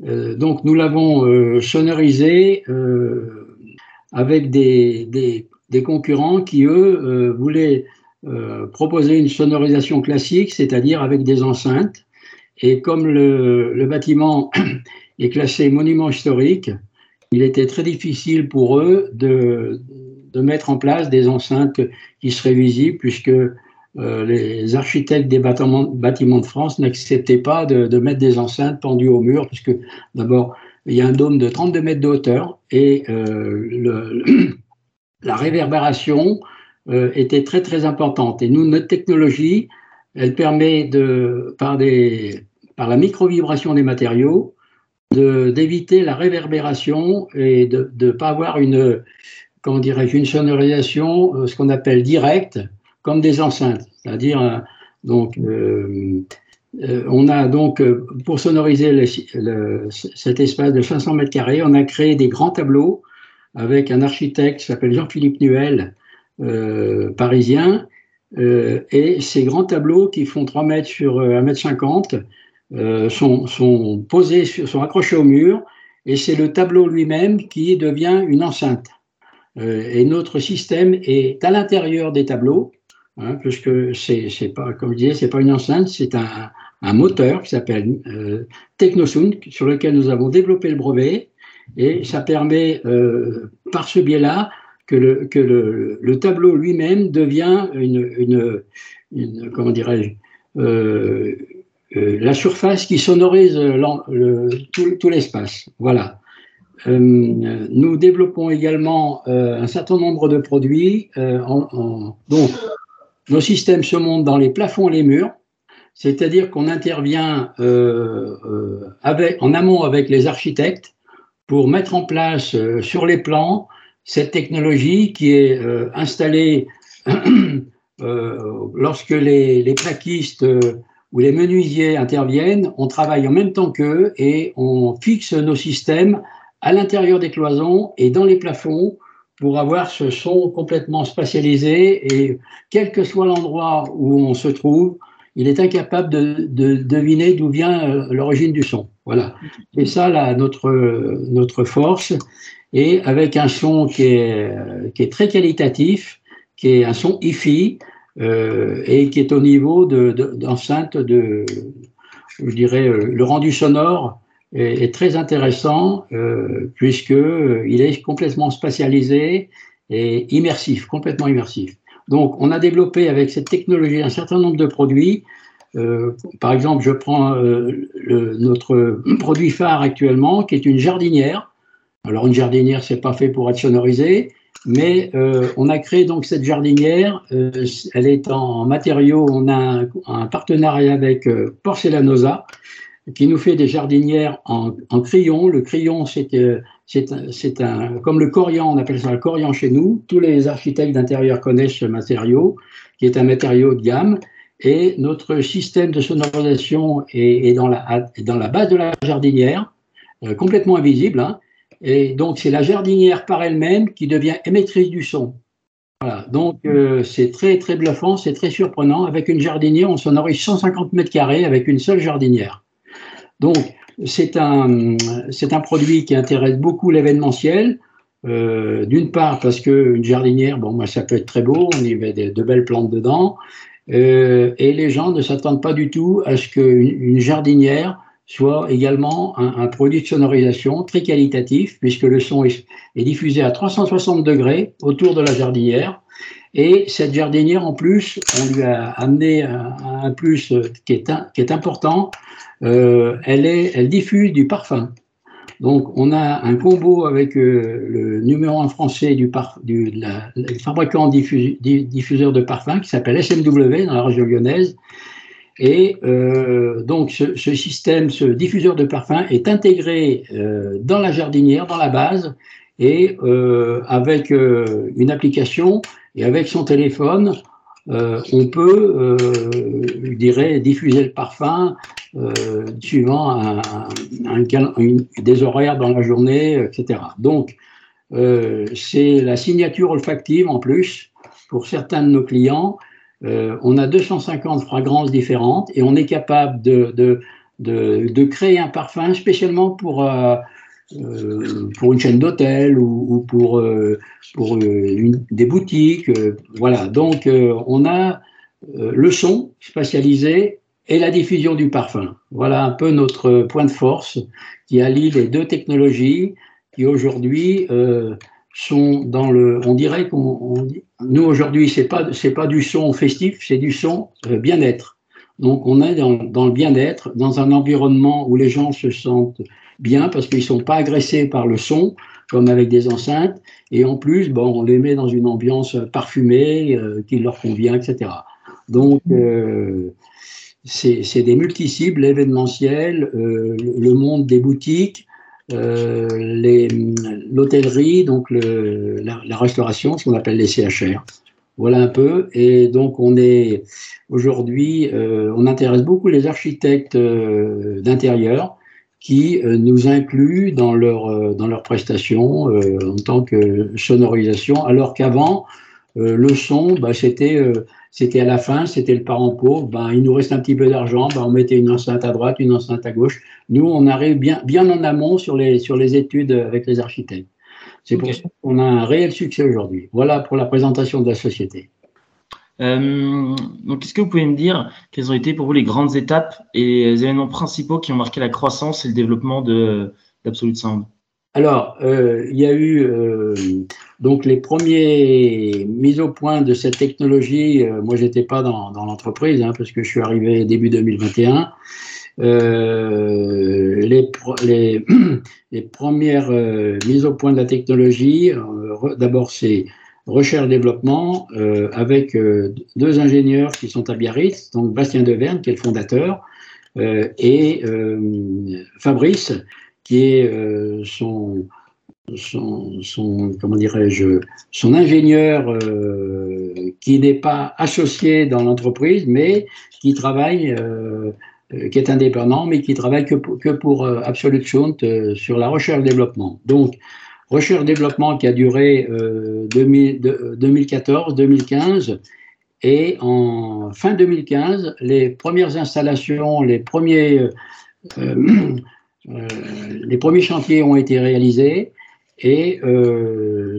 Donc, 0.00 0.64
nous 0.64 0.74
l'avons 0.74 1.60
sonorisé 1.60 2.64
avec 4.12 4.50
des, 4.50 5.06
des, 5.70 5.82
concurrents 5.82 6.42
qui, 6.42 6.64
eux, 6.64 7.34
voulaient 7.38 7.86
euh, 8.26 8.66
proposer 8.68 9.18
une 9.18 9.28
sonorisation 9.28 10.00
classique, 10.00 10.54
c'est-à-dire 10.54 11.02
avec 11.02 11.24
des 11.24 11.42
enceintes. 11.42 12.06
Et 12.56 12.80
comme 12.80 13.06
le, 13.06 13.74
le, 13.74 13.86
bâtiment 13.86 14.50
est 15.18 15.28
classé 15.28 15.68
monument 15.68 16.08
historique, 16.08 16.70
il 17.32 17.42
était 17.42 17.66
très 17.66 17.82
difficile 17.82 18.48
pour 18.48 18.78
eux 18.78 19.10
de, 19.12 19.82
de 20.32 20.40
mettre 20.40 20.70
en 20.70 20.78
place 20.78 21.10
des 21.10 21.28
enceintes 21.28 21.82
qui 22.20 22.30
seraient 22.30 22.54
visibles, 22.54 22.96
puisque 22.96 23.30
euh, 23.96 24.24
les 24.24 24.74
architectes 24.74 25.28
des 25.28 25.38
bâtiments, 25.38 25.84
de 25.84 26.46
France 26.46 26.80
n'acceptaient 26.80 27.38
pas 27.38 27.64
de, 27.64 27.98
mettre 27.98 28.18
des 28.18 28.38
enceintes 28.38 28.80
pendues 28.80 29.08
au 29.08 29.20
mur, 29.20 29.46
puisque 29.46 29.70
d'abord, 30.14 30.56
il 30.86 30.94
y 30.94 31.00
a 31.00 31.06
un 31.06 31.12
dôme 31.12 31.38
de 31.38 31.48
32 31.48 31.80
mètres 31.80 32.00
de 32.00 32.08
hauteur 32.08 32.58
et 32.72 33.04
euh, 33.08 34.22
la 35.22 35.36
réverbération 35.36 36.40
euh, 36.88 37.12
était 37.14 37.44
très 37.44 37.62
très 37.62 37.84
importante. 37.84 38.42
Et 38.42 38.48
nous, 38.50 38.66
notre 38.66 38.88
technologie, 38.88 39.68
elle 40.16 40.34
permet 40.34 40.84
de, 40.84 41.54
par, 41.58 41.78
la 41.78 42.96
micro-vibration 42.96 43.74
des 43.74 43.82
matériaux, 43.82 44.54
d'éviter 45.12 46.02
la 46.02 46.16
réverbération 46.16 47.28
et 47.34 47.66
de 47.66 47.92
ne 48.00 48.10
pas 48.10 48.30
avoir 48.30 48.58
une, 48.58 49.04
comment 49.62 49.78
dirais-je, 49.78 50.16
une 50.16 50.24
sonorisation, 50.24 51.46
ce 51.46 51.54
qu'on 51.54 51.68
appelle 51.68 52.02
directe, 52.02 52.58
comme 53.04 53.20
des 53.20 53.40
enceintes. 53.40 53.86
C'est-à-dire, 54.02 54.40
euh, 54.40 54.58
donc, 55.04 55.38
euh, 55.38 56.24
on 57.08 57.28
a 57.28 57.46
donc, 57.46 57.80
pour 58.24 58.40
sonoriser 58.40 59.06
cet 59.90 60.40
espace 60.40 60.72
de 60.72 60.82
500 60.82 61.14
mètres 61.14 61.30
carrés, 61.30 61.62
on 61.62 61.72
a 61.72 61.84
créé 61.84 62.16
des 62.16 62.28
grands 62.28 62.50
tableaux 62.50 63.02
avec 63.54 63.92
un 63.92 64.02
architecte 64.02 64.58
qui 64.58 64.66
s'appelle 64.66 64.92
Jean-Philippe 64.92 65.40
Nuel, 65.40 65.94
parisien, 67.16 67.86
et 68.36 69.20
ces 69.20 69.44
grands 69.44 69.62
tableaux 69.62 70.08
qui 70.08 70.26
font 70.26 70.44
3 70.44 70.64
mètres 70.64 70.88
sur 70.88 71.20
1 71.20 71.42
mètre 71.42 71.60
50 71.60 72.16
sont, 73.08 74.04
posés, 74.08 74.44
sont 74.44 74.82
accrochés 74.82 75.14
au 75.14 75.22
mur, 75.22 75.62
et 76.06 76.16
c'est 76.16 76.34
le 76.34 76.52
tableau 76.52 76.88
lui-même 76.88 77.48
qui 77.48 77.76
devient 77.76 78.24
une 78.26 78.42
enceinte. 78.42 78.88
Euh, 79.58 79.88
et 79.92 80.04
notre 80.04 80.38
système 80.38 80.94
est 80.94 81.42
à 81.44 81.50
l'intérieur 81.50 82.12
des 82.12 82.24
tableaux, 82.24 82.72
hein, 83.18 83.34
puisque 83.36 83.94
c'est, 83.94 84.48
pas, 84.54 84.72
comme 84.72 84.92
je 84.92 84.96
disais, 84.96 85.14
c'est 85.14 85.28
pas 85.28 85.40
une 85.40 85.52
enceinte, 85.52 85.88
c'est 85.88 86.14
un, 86.14 86.50
moteur 86.92 87.42
qui 87.42 87.50
s'appelle 87.50 88.00
euh, 88.06 88.46
Technosound, 88.76 89.36
sur 89.48 89.64
lequel 89.64 89.94
nous 89.94 90.10
avons 90.10 90.28
développé 90.28 90.68
le 90.68 90.76
brevet, 90.76 91.30
et 91.78 92.04
ça 92.04 92.20
permet, 92.20 92.82
euh, 92.84 93.50
par 93.72 93.88
ce 93.88 94.00
biais-là, 94.00 94.50
que 94.86 94.96
le, 94.96 95.24
que 95.24 95.38
le, 95.38 95.98
le 96.02 96.20
tableau 96.20 96.56
lui-même 96.56 97.10
devient 97.10 97.68
une, 97.72 98.62
comment 99.54 99.70
dirais-je, 99.70 100.10
euh, 100.60 101.36
la 101.96 102.34
surface 102.34 102.84
qui 102.84 102.98
sonorise 102.98 103.58
tout, 104.72 105.08
l'espace. 105.08 105.70
Voilà. 105.78 106.20
Nous 106.86 107.96
développons 107.96 108.50
également 108.50 109.26
un 109.26 109.66
certain 109.68 109.96
nombre 109.96 110.28
de 110.28 110.38
produits. 110.38 111.08
Donc, 111.16 112.50
nos 113.28 113.40
systèmes 113.40 113.84
se 113.84 113.96
montent 113.96 114.24
dans 114.24 114.38
les 114.38 114.50
plafonds 114.50 114.88
et 114.88 114.92
les 114.92 115.02
murs, 115.02 115.30
c'est-à-dire 115.94 116.50
qu'on 116.50 116.68
intervient 116.68 117.52
avec, 119.02 119.42
en 119.42 119.54
amont 119.54 119.82
avec 119.82 120.08
les 120.08 120.26
architectes 120.26 120.94
pour 121.46 121.68
mettre 121.68 121.94
en 121.94 122.04
place 122.04 122.56
sur 122.80 123.06
les 123.06 123.18
plans 123.18 123.68
cette 124.04 124.32
technologie 124.32 125.12
qui 125.12 125.32
est 125.32 125.58
installée 125.94 126.66
lorsque 127.98 129.10
les, 129.10 129.62
les 129.62 129.74
plaquistes 129.74 130.44
ou 131.14 131.20
les 131.20 131.30
menuisiers 131.32 131.96
interviennent, 131.96 132.72
on 132.76 132.88
travaille 132.88 133.26
en 133.28 133.30
même 133.30 133.52
temps 133.52 133.70
qu'eux 133.70 134.12
et 134.18 134.52
on 134.56 134.96
fixe 135.00 135.32
nos 135.32 135.54
systèmes 135.54 136.20
à 136.60 136.72
l'intérieur 136.72 137.20
des 137.20 137.30
cloisons 137.30 137.92
et 137.96 138.10
dans 138.10 138.24
les 138.24 138.36
plafonds 138.36 138.98
pour 139.38 139.58
avoir 139.58 139.90
ce 139.90 140.10
son 140.10 140.50
complètement 140.50 141.04
spatialisé 141.04 142.14
et 142.14 142.38
quel 142.70 142.92
que 142.92 143.04
soit 143.04 143.26
l'endroit 143.26 143.84
où 143.92 144.20
on 144.20 144.34
se 144.34 144.48
trouve, 144.48 144.98
il 145.36 145.48
est 145.48 145.58
incapable 145.58 146.10
de, 146.10 146.76
deviner 146.76 147.34
d'où 147.34 147.48
vient 147.48 147.90
euh, 147.90 148.06
l'origine 148.10 148.52
du 148.52 148.62
son. 148.62 148.88
Voilà. 149.04 149.34
C'est 149.74 149.86
ça 149.86 150.08
là, 150.08 150.34
notre, 150.34 150.70
notre 151.30 151.64
force. 151.64 152.12
Et 152.72 153.00
avec 153.02 153.36
un 153.36 153.48
son 153.48 153.86
qui 153.86 154.04
est, 154.04 154.52
qui 154.94 155.02
est 155.02 155.12
très 155.12 155.28
qualitatif, 155.28 156.20
qui 156.56 156.68
est 156.70 156.84
un 156.84 156.92
son 156.92 157.18
hi-fi 157.20 157.78
euh, 158.20 158.82
et 158.86 159.10
qui 159.10 159.20
est 159.20 159.32
au 159.32 159.40
niveau 159.40 159.86
d'enceinte 159.86 160.96
de, 160.96 161.02
de, 161.02 161.46
je 162.38 162.54
dirais, 162.54 162.86
euh, 162.86 163.10
le 163.12 163.24
rendu 163.24 163.52
sonore 163.52 164.20
est, 164.54 164.94
très 164.94 165.16
intéressant 165.16 166.06
euh, 166.12 166.72
puisqu'il 166.76 167.16
euh, 167.16 167.66
est 167.66 168.02
complètement 168.02 168.50
spatialisé 168.50 169.50
et 169.90 170.34
immersif, 170.34 170.86
complètement 170.86 171.28
immersif. 171.28 171.76
Donc, 172.08 172.36
on 172.40 172.50
a 172.50 172.58
développé 172.58 173.08
avec 173.08 173.30
cette 173.30 173.48
technologie 173.48 174.02
un 174.02 174.08
certain 174.08 174.38
nombre 174.38 174.56
de 174.56 174.66
produits. 174.66 175.24
Euh, 175.76 176.12
par 176.40 176.52
exemple, 176.52 176.82
je 176.84 176.92
prends 176.92 177.34
notre 177.34 179.02
produit 179.18 179.50
phare 179.50 179.82
actuellement, 179.82 180.42
qui 180.44 180.54
est 180.54 180.66
une 180.66 180.78
jardinière. 180.78 181.50
Alors, 182.06 182.26
une 182.26 182.34
jardinière, 182.34 182.82
c'est 182.84 183.00
pas 183.00 183.14
fait 183.14 183.28
pour 183.28 183.48
être 183.50 183.58
sonorisé, 183.58 184.32
mais 184.66 185.10
on 185.56 185.68
a 185.68 185.78
créé 185.78 186.04
donc 186.04 186.26
cette 186.26 186.44
jardinière. 186.44 187.24
Elle 187.30 188.06
est 188.06 188.30
en 188.30 188.66
matériaux. 188.66 189.26
On 189.30 189.48
a 189.48 189.84
un, 190.06 190.26
partenariat 190.26 190.92
avec 190.92 191.26
Porcelanosa, 191.62 192.46
qui 193.14 193.26
nous 193.26 193.36
fait 193.36 193.56
des 193.56 193.68
jardinières 193.68 194.38
en, 194.46 194.72
en 194.90 195.00
crayon. 195.00 195.48
Le 195.48 195.60
crayon, 195.60 196.06
c'est 196.06 196.32
euh, 196.34 196.60
c'est 196.86 197.60
un, 197.60 197.98
comme 197.98 198.20
le 198.20 198.30
corian, 198.30 198.72
on 198.72 198.78
appelle 198.78 199.00
ça 199.00 199.10
le 199.10 199.18
corian 199.18 199.52
chez 199.52 199.70
nous. 199.70 200.04
Tous 200.06 200.20
les 200.20 200.48
architectes 200.48 200.92
d'intérieur 200.92 201.40
connaissent 201.40 201.74
ce 201.74 201.86
matériau, 201.86 202.56
qui 202.98 203.06
est 203.06 203.16
un 203.16 203.24
matériau 203.24 203.74
de 203.74 203.80
gamme. 203.80 204.18
Et 204.60 204.94
notre 204.98 205.40
système 205.40 205.90
de 205.90 206.00
sonorisation 206.00 207.04
est, 207.12 207.48
est 207.48 207.54
dans, 207.54 207.68
la, 207.68 208.06
dans 208.22 208.36
la 208.36 208.48
base 208.48 208.68
de 208.68 208.76
la 208.76 208.92
jardinière, 209.02 209.72
euh, 210.24 210.34
complètement 210.34 210.76
invisible. 210.76 211.20
Hein. 211.20 211.40
Et 211.82 212.14
donc, 212.14 212.38
c'est 212.38 212.50
la 212.50 212.62
jardinière 212.62 213.26
par 213.26 213.42
elle-même 213.42 213.92
qui 213.92 214.06
devient 214.06 214.36
émettrice 214.46 214.90
du 214.90 215.02
son. 215.02 215.34
Voilà. 216.00 216.26
Donc, 216.30 216.60
euh, 216.66 217.02
c'est 217.02 217.30
très, 217.30 217.58
très 217.58 217.76
bluffant, 217.76 218.16
c'est 218.16 218.32
très 218.32 218.50
surprenant. 218.50 219.04
Avec 219.04 219.28
une 219.28 219.40
jardinière, 219.40 219.90
on 219.90 219.96
sonorise 219.96 220.40
150 220.40 220.92
mètres 220.92 221.10
carrés 221.10 221.44
avec 221.44 221.66
une 221.66 221.78
seule 221.78 222.00
jardinière. 222.00 222.63
Donc, 223.40 223.56
c'est 224.04 224.36
un, 224.36 224.96
un 224.96 225.60
produit 225.60 226.04
qui 226.04 226.14
intéresse 226.14 226.58
beaucoup 226.58 226.90
l'événementiel. 226.90 227.78
Euh, 228.26 228.86
D'une 228.86 229.10
part, 229.10 229.38
parce 229.40 229.60
qu'une 229.60 230.02
jardinière, 230.02 230.58
bon, 230.58 230.72
moi, 230.72 230.86
ça 230.86 231.02
peut 231.02 231.16
être 231.16 231.26
très 231.26 231.42
beau, 231.42 231.68
on 231.74 231.84
y 231.84 231.94
met 231.94 232.12
de, 232.12 232.42
belles 232.42 232.64
plantes 232.64 232.90
dedans. 232.90 233.36
Euh, 233.92 234.54
et 234.56 234.72
les 234.72 234.88
gens 234.88 235.12
ne 235.12 235.20
s'attendent 235.20 235.62
pas 235.62 235.74
du 235.74 235.90
tout 235.90 236.22
à 236.24 236.38
ce 236.38 236.48
qu'une 236.48 237.02
une 237.02 237.18
jardinière 237.18 238.00
soit 238.26 238.70
également 238.70 239.38
un, 239.38 239.66
produit 239.66 240.00
de 240.00 240.06
sonorisation 240.06 240.82
très 240.82 241.02
qualitatif, 241.02 241.78
puisque 241.80 242.04
le 242.04 242.20
son 242.20 242.44
est, 242.44 242.64
diffusé 242.96 243.42
à 243.42 243.50
360 243.50 244.24
degrés 244.24 244.74
autour 244.82 245.14
de 245.14 245.20
la 245.20 245.34
jardinière. 245.34 246.00
Et 246.54 246.84
cette 246.86 247.12
jardinière, 247.12 247.66
en 247.66 247.72
plus, 247.72 248.20
on 248.40 248.54
lui 248.54 248.62
a 248.62 248.90
amené 248.90 249.42
un, 249.42 250.10
plus 250.12 250.52
qui 250.84 250.92
est, 250.92 251.10
qui 251.34 251.40
est 251.40 251.50
important, 251.50 252.10
euh, 252.62 253.16
elle, 253.24 253.44
est, 253.44 253.72
elle 253.74 253.88
diffuse 253.88 254.32
du 254.32 254.46
parfum. 254.46 254.92
Donc, 255.60 255.96
on 255.96 256.12
a 256.12 256.44
un 256.44 256.56
combo 256.56 257.06
avec 257.06 257.36
euh, 257.36 257.86
le 257.88 258.20
numéro 258.20 258.60
1 258.60 258.68
français 258.68 259.14
du, 259.14 259.28
par, 259.28 259.60
du 259.62 259.92
fabricant 260.62 261.08
diffus, 261.08 261.56
diffuseur 261.60 262.32
de 262.32 262.40
parfum 262.40 262.80
qui 262.80 262.88
s'appelle 262.88 263.22
SMW 263.22 263.86
dans 263.86 263.94
la 263.94 264.02
région 264.02 264.24
lyonnaise. 264.24 264.76
Et 265.58 265.96
euh, 266.04 266.82
donc, 266.82 267.10
ce, 267.10 267.36
ce, 267.36 267.54
système, 267.54 268.10
ce 268.10 268.24
diffuseur 268.24 268.74
de 268.74 268.84
parfum 268.84 269.24
est 269.30 269.46
intégré 269.46 270.24
euh, 270.32 270.78
dans 270.82 270.98
la 270.98 271.12
jardinière, 271.12 271.66
dans 271.66 271.76
la 271.76 271.88
base, 271.88 272.34
et 272.80 273.16
euh, 273.22 273.82
avec 273.86 274.32
euh, 274.32 274.90
une 274.96 275.10
application 275.10 275.80
et 276.14 276.24
avec 276.24 276.48
son 276.48 276.64
téléphone, 276.64 277.34
euh, 277.90 278.22
on 278.32 278.46
peut, 278.46 278.94
euh, 278.96 279.50
je 280.02 280.14
dirais, 280.14 280.60
diffuser 280.60 281.04
le 281.04 281.10
parfum 281.10 281.76
euh, 282.16 282.64
suivant 282.80 283.60
des 285.18 285.42
horaires 285.42 285.76
dans 285.76 285.90
la 285.90 286.02
journée, 286.02 286.54
etc. 286.54 287.00
Donc, 287.18 287.56
euh, 288.12 288.66
c'est 288.74 289.20
la 289.20 289.36
signature 289.36 289.90
olfactive 289.90 290.48
en 290.48 290.60
plus 290.60 291.10
pour 291.48 291.66
certains 291.66 292.02
de 292.02 292.08
nos 292.08 292.22
clients. 292.22 292.78
On 293.22 293.78
a 293.78 293.86
250 293.86 294.64
fragrances 294.64 295.10
différentes 295.10 295.70
et 295.74 295.82
on 295.82 295.96
est 295.96 296.04
capable 296.04 296.60
de, 296.60 296.92
de, 296.94 297.20
de 297.58 298.24
créer 298.24 298.58
un 298.58 298.68
parfum 298.68 299.14
spécialement 299.14 299.70
pour 299.70 300.06
euh, 300.92 300.98
euh, 301.02 301.70
pour 301.78 301.92
une 301.92 301.98
chaîne 301.98 302.18
d'hôtel 302.18 302.78
ou, 302.78 303.06
ou, 303.08 303.20
pour, 303.20 303.58
euh, 303.58 303.98
pour 304.34 304.56
une, 304.56 305.24
des 305.30 305.46
boutiques. 305.46 306.08
Euh, 306.10 306.36
voilà, 306.56 306.86
donc 306.88 307.26
on 307.26 307.84
a 307.84 308.20
le 308.72 309.10
son 309.10 309.52
spatialisé 309.60 310.60
et 310.88 310.98
la 310.98 311.10
diffusion 311.10 311.54
du 311.54 311.70
parfum. 311.70 312.16
Voilà 312.30 312.64
un 312.64 312.70
peu 312.70 312.90
notre 312.90 313.42
point 313.42 313.64
de 313.64 313.70
force 313.70 314.18
qui 314.66 314.80
allie 314.80 315.10
les 315.10 315.28
deux 315.28 315.46
technologies 315.46 316.34
qui 316.74 316.86
aujourd'hui 316.86 317.66
euh, 317.70 318.16
sont 318.54 319.04
dans 319.04 319.30
le. 319.30 319.60
On 319.66 319.74
dirait 319.74 320.08
qu'on. 320.08 320.68
Nous 321.00 321.22
aujourd'hui, 321.22 321.68
c'est 321.68 321.88
pas 321.88 322.10
pas 322.34 322.46
du 322.46 322.62
son 322.62 322.92
festif, 322.92 323.44
c'est 323.46 323.58
du 323.58 323.72
son 323.72 324.08
bien-être. 324.26 324.98
Donc 325.38 325.66
on 325.66 325.80
est 325.82 325.96
dans, 325.96 326.12
dans 326.12 326.46
le 326.46 326.52
bien-être, 326.52 327.12
dans 327.16 327.40
un 327.40 327.50
environnement 327.52 328.28
où 328.28 328.36
les 328.36 328.48
gens 328.48 328.72
se 328.72 328.90
sentent 328.90 329.40
bien 329.78 330.08
parce 330.08 330.26
qu'ils 330.26 330.38
ne 330.38 330.44
sont 330.44 330.60
pas 330.60 330.76
agressés 330.76 331.26
par 331.26 331.46
le 331.46 331.56
son, 331.56 331.94
comme 332.30 332.48
avec 332.48 332.68
des 332.68 332.88
enceintes, 332.88 333.40
et 333.70 333.84
en 333.84 333.96
plus, 333.96 334.30
bon, 334.30 334.60
on 334.60 334.62
les 334.62 334.78
met 334.78 334.94
dans 334.94 335.08
une 335.08 335.26
ambiance 335.26 335.76
parfumée 335.92 336.76
euh, 336.76 337.02
qui 337.06 337.18
leur 337.18 337.38
convient, 337.40 337.74
etc. 337.74 338.10
Donc, 338.68 339.02
euh, 339.10 339.90
c'est 340.64 341.22
des 341.22 341.36
multi-cibles, 341.36 342.00
l'événementiel, 342.00 343.10
euh, 343.14 343.56
le 343.58 343.92
monde 343.92 344.26
des 344.26 344.40
boutiques, 344.40 345.06
l'hôtellerie, 345.50 348.04
donc 348.04 348.30
le, 348.30 348.96
la, 349.02 349.20
la, 349.26 349.36
restauration, 349.36 349.98
ce 349.98 350.04
qu'on 350.04 350.14
appelle 350.14 350.38
les 350.38 350.46
CHR. 350.46 351.04
Voilà 351.56 351.78
un 351.78 351.88
peu. 351.88 352.28
Et 352.32 352.68
donc, 352.68 352.98
on 352.98 353.16
est 353.16 353.62
aujourd'hui, 354.10 354.90
euh, 354.92 355.32
on 355.36 355.46
intéresse 355.46 355.82
beaucoup 355.82 356.08
les 356.08 356.26
architectes 356.26 356.96
euh, 356.96 357.80
d'intérieur 357.80 358.56
qui 359.04 359.42
euh, 359.42 359.58
nous 359.58 359.86
incluent 359.86 360.52
dans 360.52 360.74
leur 360.74 361.34
dans 361.34 361.46
leurs 361.46 361.62
prestations 361.62 362.44
en 362.44 362.96
tant 362.96 363.22
que 363.22 363.70
sonorisation, 363.76 364.64
alors 364.64 364.94
qu'avant, 364.94 365.44
le 365.94 366.34
son, 366.34 366.74
bah, 366.74 366.94
c'était 366.94 367.38
c'était 367.90 368.18
à 368.18 368.24
la 368.24 368.38
fin, 368.38 368.66
c'était 368.66 368.96
le 368.96 369.04
parent 369.04 369.30
pauvre. 369.30 369.68
Ben, 369.68 369.92
il 369.92 370.02
nous 370.02 370.14
reste 370.14 370.32
un 370.32 370.40
petit 370.40 370.56
peu 370.56 370.68
d'argent, 370.68 371.06
ben, 371.14 371.22
on 371.22 371.30
mettait 371.30 371.56
une 371.56 371.70
enceinte 371.70 372.04
à 372.04 372.10
droite, 372.10 372.36
une 372.40 372.52
enceinte 372.52 372.84
à 372.86 372.90
gauche. 372.90 373.20
Nous, 373.48 373.64
on 373.64 373.86
arrive 373.86 374.18
bien, 374.18 374.42
bien 374.44 374.68
en 374.68 374.82
amont 374.82 375.16
sur 375.16 375.36
les, 375.36 375.60
sur 375.60 375.76
les 375.76 375.94
études 375.94 376.32
avec 376.32 376.66
les 376.66 376.80
architectes. 376.80 377.28
C'est 377.84 377.96
pour 377.96 378.12
ça 378.12 378.22
qu'on 378.42 378.58
a 378.58 378.64
un 378.64 378.84
réel 378.84 379.12
succès 379.12 379.44
aujourd'hui. 379.44 379.90
Voilà 379.92 380.20
pour 380.20 380.36
la 380.36 380.46
présentation 380.46 381.02
de 381.02 381.08
la 381.10 381.14
société. 381.14 381.70
Euh, 382.60 383.34
donc, 383.64 383.84
est-ce 383.84 383.94
que 383.94 384.00
vous 384.00 384.08
pouvez 384.08 384.26
me 384.26 384.36
dire 384.36 384.70
quelles 384.92 385.10
ont 385.10 385.14
été 385.14 385.34
pour 385.34 385.46
vous 385.46 385.52
les 385.52 385.64
grandes 385.64 385.96
étapes 385.96 386.40
et 386.54 386.84
les 386.84 387.04
événements 387.04 387.28
principaux 387.28 387.78
qui 387.78 387.92
ont 387.92 387.96
marqué 387.96 388.20
la 388.20 388.28
croissance 388.28 388.84
et 388.84 388.88
le 388.88 388.94
développement 388.94 389.42
d'Absolute 389.42 390.56
Sound? 390.56 390.84
Alors, 391.36 391.76
euh, 391.82 392.28
il 392.30 392.38
y 392.38 392.46
a 392.46 392.52
eu 392.52 392.84
euh, 392.84 393.34
donc 393.98 394.24
les 394.24 394.36
premiers 394.36 395.66
mises 395.68 395.98
au 395.98 396.08
point 396.08 396.42
de 396.42 396.54
cette 396.54 396.78
technologie. 396.78 397.64
moi, 397.82 397.96
j'étais 397.96 398.22
pas 398.22 398.42
dans, 398.42 398.70
l'entreprise 398.70 399.42
hein, 399.42 399.50
parce 399.56 399.72
que 399.72 399.82
je 399.82 399.88
suis 399.88 400.00
arrivé 400.00 400.44
début 400.44 400.70
2021. 400.70 401.50
Euh, 402.20 403.80
les, 403.80 404.12
les, 405.50 405.62
premières 405.62 406.30
mises 406.86 407.04
au 407.04 407.14
point 407.14 407.32
de 407.32 407.36
la 407.36 407.46
technologie, 407.46 408.30
d'abord 408.96 409.32
c'est 409.32 409.64
recherche-développement 410.06 411.28
avec 411.72 412.16
deux 412.76 413.00
ingénieurs 413.00 413.52
qui 413.52 413.68
sont 413.68 413.88
à 413.90 413.94
Biarritz, 413.94 414.50
donc 414.50 414.74
Bastien 414.74 415.02
Deverne 415.02 415.40
qui 415.40 415.50
est 415.50 415.54
le 415.54 415.60
fondateur, 415.60 416.20
et 416.76 417.62
Fabrice 418.78 419.32
qui 419.82 420.04
est 420.04 420.84
son, 420.84 421.46
son, 422.16 422.82
son, 422.82 423.32
comment 423.40 423.56
dirais-je, 423.56 424.20
son 424.50 424.74
ingénieur 424.74 425.58
qui 426.80 426.98
n'est 426.98 427.14
pas 427.14 427.54
associé 427.56 428.26
dans 428.26 428.42
l'entreprise, 428.42 429.06
mais 429.06 429.46
qui 429.80 429.94
travaille 429.94 430.54
euh, 431.52 431.68
qui 431.68 431.78
est 431.78 431.90
indépendant, 431.90 432.46
mais 432.46 432.62
qui 432.62 432.72
travaille 432.74 433.04
que 433.04 433.14
pour, 433.14 433.38
que 433.38 433.50
pour 433.50 433.84
euh, 433.84 434.00
Absolute 434.02 434.82
euh, 434.82 435.14
sur 435.14 435.36
la 435.36 435.48
recherche-développement. 435.48 436.40
Donc, 436.46 436.74
recherche-développement 437.34 438.18
qui 438.18 438.26
a 438.26 438.32
duré 438.32 438.88
2014-2015. 439.50 442.00
Et 442.62 442.96
en 443.00 443.70
fin 443.74 443.94
2015, 443.94 444.76
les 444.80 445.10
premières 445.10 445.56
installations, 445.56 446.42
les 446.42 446.58
premiers, 446.60 447.28
les 449.06 449.98
premiers 449.98 450.22
chantiers 450.22 450.62
ont 450.62 450.76
été 450.76 450.98
réalisés. 450.98 451.72
Et 452.20 452.60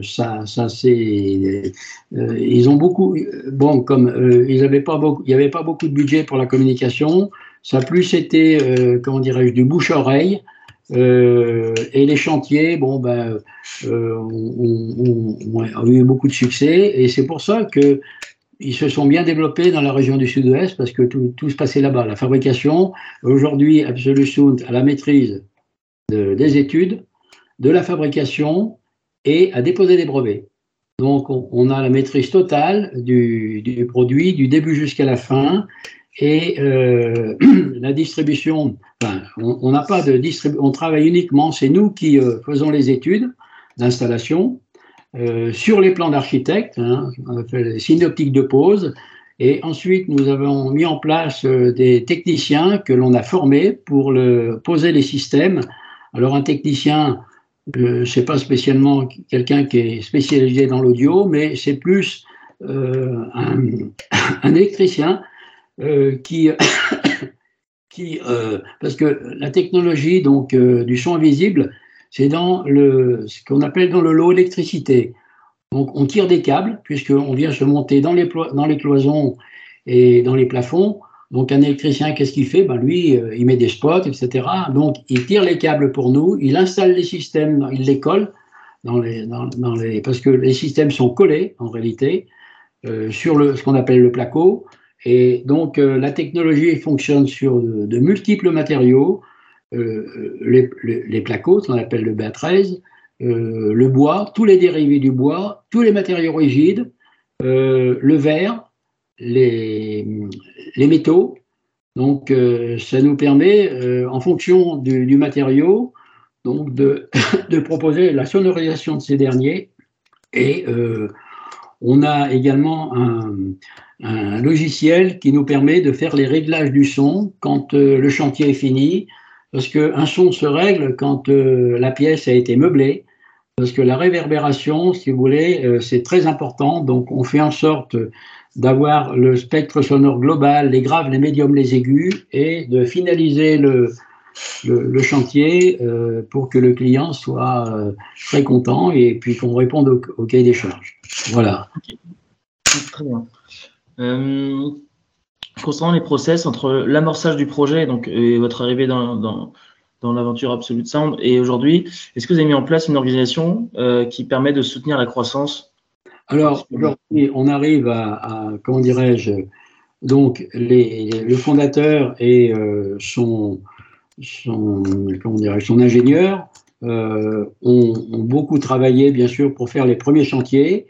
ça, 0.02 0.46
ça 0.46 0.68
c'est, 0.68 1.72
ils 2.12 2.68
ont 2.68 2.76
beaucoup, 2.76 3.16
bon, 3.52 3.82
comme 3.82 4.44
ils 4.48 4.64
avaient 4.64 4.80
pas 4.80 4.96
beaucoup, 4.96 5.22
il 5.24 5.28
n'y 5.28 5.34
avait 5.34 5.50
pas 5.50 5.62
beaucoup 5.62 5.86
de 5.88 5.94
budget 5.94 6.24
pour 6.24 6.36
la 6.36 6.46
communication, 6.46 7.30
ça 7.66 7.78
a 7.78 7.82
plus 7.82 8.14
été, 8.14 8.62
euh, 8.62 9.00
comment 9.02 9.18
dirais-je, 9.18 9.52
du 9.52 9.64
bouche-oreille. 9.64 10.40
Euh, 10.92 11.74
et 11.92 12.06
les 12.06 12.16
chantiers, 12.16 12.76
bon, 12.76 12.98
ben, 12.98 13.38
euh, 13.84 14.14
ont, 14.16 15.86
eu 15.86 16.04
beaucoup 16.04 16.28
de 16.28 16.32
succès. 16.32 16.92
Et 16.96 17.08
c'est 17.08 17.26
pour 17.26 17.40
ça 17.40 17.64
que 17.64 18.00
ils 18.58 18.74
se 18.74 18.88
sont 18.88 19.04
bien 19.04 19.22
développés 19.22 19.70
dans 19.70 19.82
la 19.82 19.92
région 19.92 20.16
du 20.16 20.26
sud-ouest 20.26 20.76
parce 20.78 20.90
que 20.90 21.02
tout, 21.02 21.50
se 21.50 21.56
passait 21.56 21.82
là-bas. 21.82 22.06
La 22.06 22.16
fabrication, 22.16 22.92
aujourd'hui, 23.22 23.84
Absolution 23.84 24.56
à 24.66 24.72
la 24.72 24.82
maîtrise 24.82 25.44
des 26.10 26.56
études, 26.56 27.04
de 27.58 27.68
la 27.68 27.82
fabrication 27.82 28.78
et 29.26 29.52
à 29.52 29.60
déposer 29.60 29.96
des 29.96 30.06
brevets. 30.06 30.48
Donc, 30.98 31.26
on, 31.28 31.68
a 31.68 31.82
la 31.82 31.90
maîtrise 31.90 32.30
totale 32.30 32.90
du 32.94 33.86
produit, 33.90 34.32
du 34.32 34.48
début 34.48 34.74
jusqu'à 34.74 35.04
la 35.04 35.16
fin, 35.16 35.66
et 36.18 36.60
euh, 36.60 37.34
la 37.80 37.92
distribution, 37.92 38.78
on 39.36 39.70
n'a 39.70 39.82
pas 39.82 40.02
de 40.02 40.16
distribution, 40.16 40.64
on 40.64 40.70
travaille 40.70 41.06
uniquement, 41.06 41.52
c'est 41.52 41.68
nous 41.68 41.90
qui 41.90 42.18
euh, 42.18 42.40
faisons 42.44 42.70
les 42.70 42.90
études 42.90 43.30
d'installation 43.76 44.60
euh, 45.16 45.52
sur 45.52 45.80
les 45.80 45.92
plans 45.92 46.10
d'architecte, 46.10 46.78
hein, 46.78 47.10
on 47.28 47.44
fait 47.46 47.64
les 47.64 47.78
synoptiques 47.78 48.32
de 48.32 48.42
pose, 48.42 48.94
et 49.38 49.60
ensuite 49.62 50.08
nous 50.08 50.28
avons 50.28 50.70
mis 50.70 50.86
en 50.86 50.98
place 50.98 51.44
des 51.44 52.04
techniciens 52.06 52.78
que 52.78 52.94
l'on 52.94 53.12
a 53.12 53.22
formés 53.22 53.72
pour 53.72 54.14
poser 54.64 54.92
les 54.92 55.02
systèmes. 55.02 55.60
Alors 56.14 56.34
un 56.34 56.40
technicien, 56.40 57.20
euh, 57.76 58.06
c'est 58.06 58.24
pas 58.24 58.38
spécialement 58.38 59.06
quelqu'un 59.28 59.64
qui 59.64 59.78
est 59.78 60.00
spécialisé 60.00 60.66
dans 60.66 60.80
l'audio, 60.80 61.26
mais 61.26 61.54
c'est 61.54 61.74
plus 61.76 62.24
un 62.66 64.54
électricien 64.54 65.20
euh, 65.80 66.16
qui, 66.22 66.50
euh, 68.28 68.58
parce 68.80 68.94
que 68.94 69.20
la 69.38 69.50
technologie 69.50 70.22
donc 70.22 70.54
euh, 70.54 70.84
du 70.84 70.96
son 70.96 71.16
invisible, 71.16 71.72
c'est 72.10 72.28
dans 72.28 72.62
le 72.64 73.24
ce 73.26 73.44
qu'on 73.44 73.60
appelle 73.62 73.90
dans 73.90 74.00
le 74.00 74.12
lot 74.12 74.32
électricité. 74.32 75.14
Donc 75.72 75.90
on 75.94 76.06
tire 76.06 76.26
des 76.26 76.42
câbles 76.42 76.80
puisqu'on 76.84 77.34
vient 77.34 77.52
se 77.52 77.64
monter 77.64 78.00
dans 78.00 78.12
les 78.12 78.28
dans 78.54 78.66
les 78.66 78.78
cloisons 78.78 79.36
et 79.86 80.22
dans 80.22 80.34
les 80.34 80.46
plafonds. 80.46 81.00
Donc 81.30 81.52
un 81.52 81.60
électricien, 81.60 82.12
qu'est-ce 82.12 82.32
qu'il 82.32 82.46
fait? 82.46 82.62
Ben 82.62 82.76
Lui, 82.76 83.18
il 83.36 83.44
met 83.46 83.56
des 83.56 83.68
spots, 83.68 84.04
etc. 84.04 84.46
Donc 84.72 84.96
il 85.08 85.26
tire 85.26 85.42
les 85.42 85.58
câbles 85.58 85.92
pour 85.92 86.12
nous, 86.12 86.38
il 86.40 86.56
installe 86.56 86.92
les 86.92 87.02
systèmes, 87.02 87.68
il 87.72 87.82
les 87.82 87.98
colle 87.98 88.32
dans 88.84 89.00
les, 89.00 89.26
dans, 89.26 89.74
les, 89.74 90.00
parce 90.00 90.20
que 90.20 90.30
les 90.30 90.52
systèmes 90.52 90.92
sont 90.92 91.10
collés 91.10 91.56
en 91.58 91.68
réalité 91.68 92.28
sur 93.10 93.36
le, 93.36 93.56
ce 93.56 93.64
qu'on 93.64 93.74
appelle 93.74 94.00
le 94.00 94.12
placo. 94.12 94.66
Et 95.04 95.42
donc, 95.44 95.78
euh, 95.78 95.98
la 95.98 96.12
technologie 96.12 96.76
fonctionne 96.76 97.26
sur 97.26 97.60
de, 97.60 97.98
multiples 97.98 98.50
matériaux, 98.50 99.22
euh, 99.74 100.38
les, 100.40 100.70
les, 100.82 101.20
placos, 101.20 101.66
qu'on 101.66 101.74
appelle 101.74 102.02
le 102.02 102.14
BA13, 102.14 102.80
euh, 103.22 103.72
le 103.72 103.88
bois, 103.88 104.32
tous 104.34 104.44
les 104.44 104.56
dérivés 104.56 104.98
du 104.98 105.10
bois, 105.10 105.64
tous 105.70 105.82
les 105.82 105.92
matériaux 105.92 106.34
rigides, 106.34 106.90
le 107.40 108.16
verre, 108.16 108.70
les, 109.18 110.06
les 110.76 110.86
métaux. 110.86 111.38
Donc, 111.94 112.32
ça 112.78 113.00
nous 113.00 113.16
permet, 113.16 114.04
en 114.06 114.20
fonction 114.20 114.76
du, 114.76 115.06
du 115.06 115.16
matériau, 115.16 115.92
donc 116.44 116.74
de, 116.74 117.10
de, 117.50 117.58
proposer 117.60 118.12
la 118.12 118.26
sonorisation 118.26 118.96
de 118.96 119.02
ces 119.02 119.16
derniers. 119.16 119.70
Et 120.32 120.64
on 121.80 122.02
a 122.02 122.32
également 122.32 122.94
un, 122.94 124.40
logiciel 124.42 125.18
qui 125.18 125.32
nous 125.32 125.44
permet 125.44 125.80
de 125.80 125.90
faire 125.90 126.14
les 126.14 126.26
réglages 126.26 126.70
du 126.70 126.84
son 126.84 127.32
quand 127.40 127.72
euh, 127.72 127.98
le 127.98 128.10
chantier 128.10 128.50
est 128.50 128.54
fini, 128.54 129.06
parce 129.52 129.68
qu'un 129.68 130.04
son 130.04 130.32
se 130.32 130.44
règle 130.44 130.96
quand 130.96 131.30
euh, 131.30 131.78
la 131.78 131.90
pièce 131.90 132.28
a 132.28 132.32
été 132.32 132.56
meublée, 132.56 133.06
parce 133.56 133.72
que 133.72 133.80
la 133.80 133.96
réverbération, 133.96 134.92
si 134.92 135.10
vous 135.10 135.16
voulez, 135.16 135.64
euh, 135.64 135.80
c'est 135.80 136.02
très 136.02 136.26
important. 136.26 136.80
Donc, 136.80 137.10
on 137.10 137.24
fait 137.24 137.40
en 137.40 137.50
sorte 137.50 137.96
d'avoir 138.54 139.16
le 139.16 139.34
spectre 139.34 139.80
sonore 139.80 140.20
global, 140.20 140.70
les 140.70 140.82
graves, 140.82 141.08
les 141.08 141.18
médiums, 141.18 141.54
les 141.54 141.74
aigus, 141.74 142.26
et 142.32 142.66
de 142.66 142.84
finaliser 142.84 143.56
le, 143.56 143.94
le, 144.64 145.02
chantier 145.02 145.78
pour 146.30 146.48
que 146.48 146.58
le 146.58 146.72
client 146.74 147.12
soit 147.12 147.94
très 148.26 148.42
content 148.42 148.90
et 148.90 149.14
puis 149.14 149.36
qu'on 149.36 149.54
réponde 149.54 149.88
au, 149.88 150.00
au, 150.16 150.26
cahier 150.26 150.44
des 150.44 150.52
charges. 150.52 150.98
Voilà. 151.32 151.68
Très 152.92 153.04
bien. 153.04 153.26
Euh, 153.98 154.70
concernant 155.62 155.92
les 155.92 156.00
process 156.00 156.44
entre 156.44 156.70
l'amorçage 156.70 157.36
du 157.36 157.46
projet 157.46 157.86
donc, 157.86 158.08
et 158.08 158.38
votre 158.38 158.62
arrivée 158.62 158.86
dans, 158.86 159.16
dans, 159.16 159.52
dans 160.02 160.12
l'aventure 160.12 160.52
Absolute 160.52 160.86
Sound 160.86 161.16
et 161.20 161.40
aujourd'hui, 161.40 161.88
est-ce 162.14 162.26
que 162.26 162.34
vous 162.34 162.38
avez 162.38 162.48
mis 162.48 162.54
en 162.54 162.62
place 162.62 162.88
une 162.88 162.96
organisation 162.96 163.70
euh, 163.76 164.04
qui 164.04 164.24
permet 164.24 164.52
de 164.52 164.62
soutenir 164.62 164.98
la 164.98 165.06
croissance? 165.06 165.72
Alors, 166.28 166.66
aujourd'hui, 166.72 167.30
on 167.34 167.46
arrive 167.46 167.88
à, 167.88 168.14
à 168.14 168.50
comment 168.64 168.80
dirais-je, 168.80 169.32
donc 170.02 170.46
les, 170.52 171.08
le 171.08 171.36
fondateur 171.36 172.14
et 172.18 172.52
euh, 172.52 172.96
son, 172.98 173.60
son, 174.22 174.82
comment 175.22 175.38
son 175.60 175.78
ingénieur 175.80 176.48
euh, 176.82 177.44
ont, 177.62 177.94
ont, 178.12 178.22
beaucoup 178.22 178.58
travaillé, 178.58 179.10
bien 179.10 179.28
sûr, 179.28 179.54
pour 179.54 179.70
faire 179.70 179.86
les 179.86 179.96
premiers 179.96 180.24
chantiers. 180.24 180.86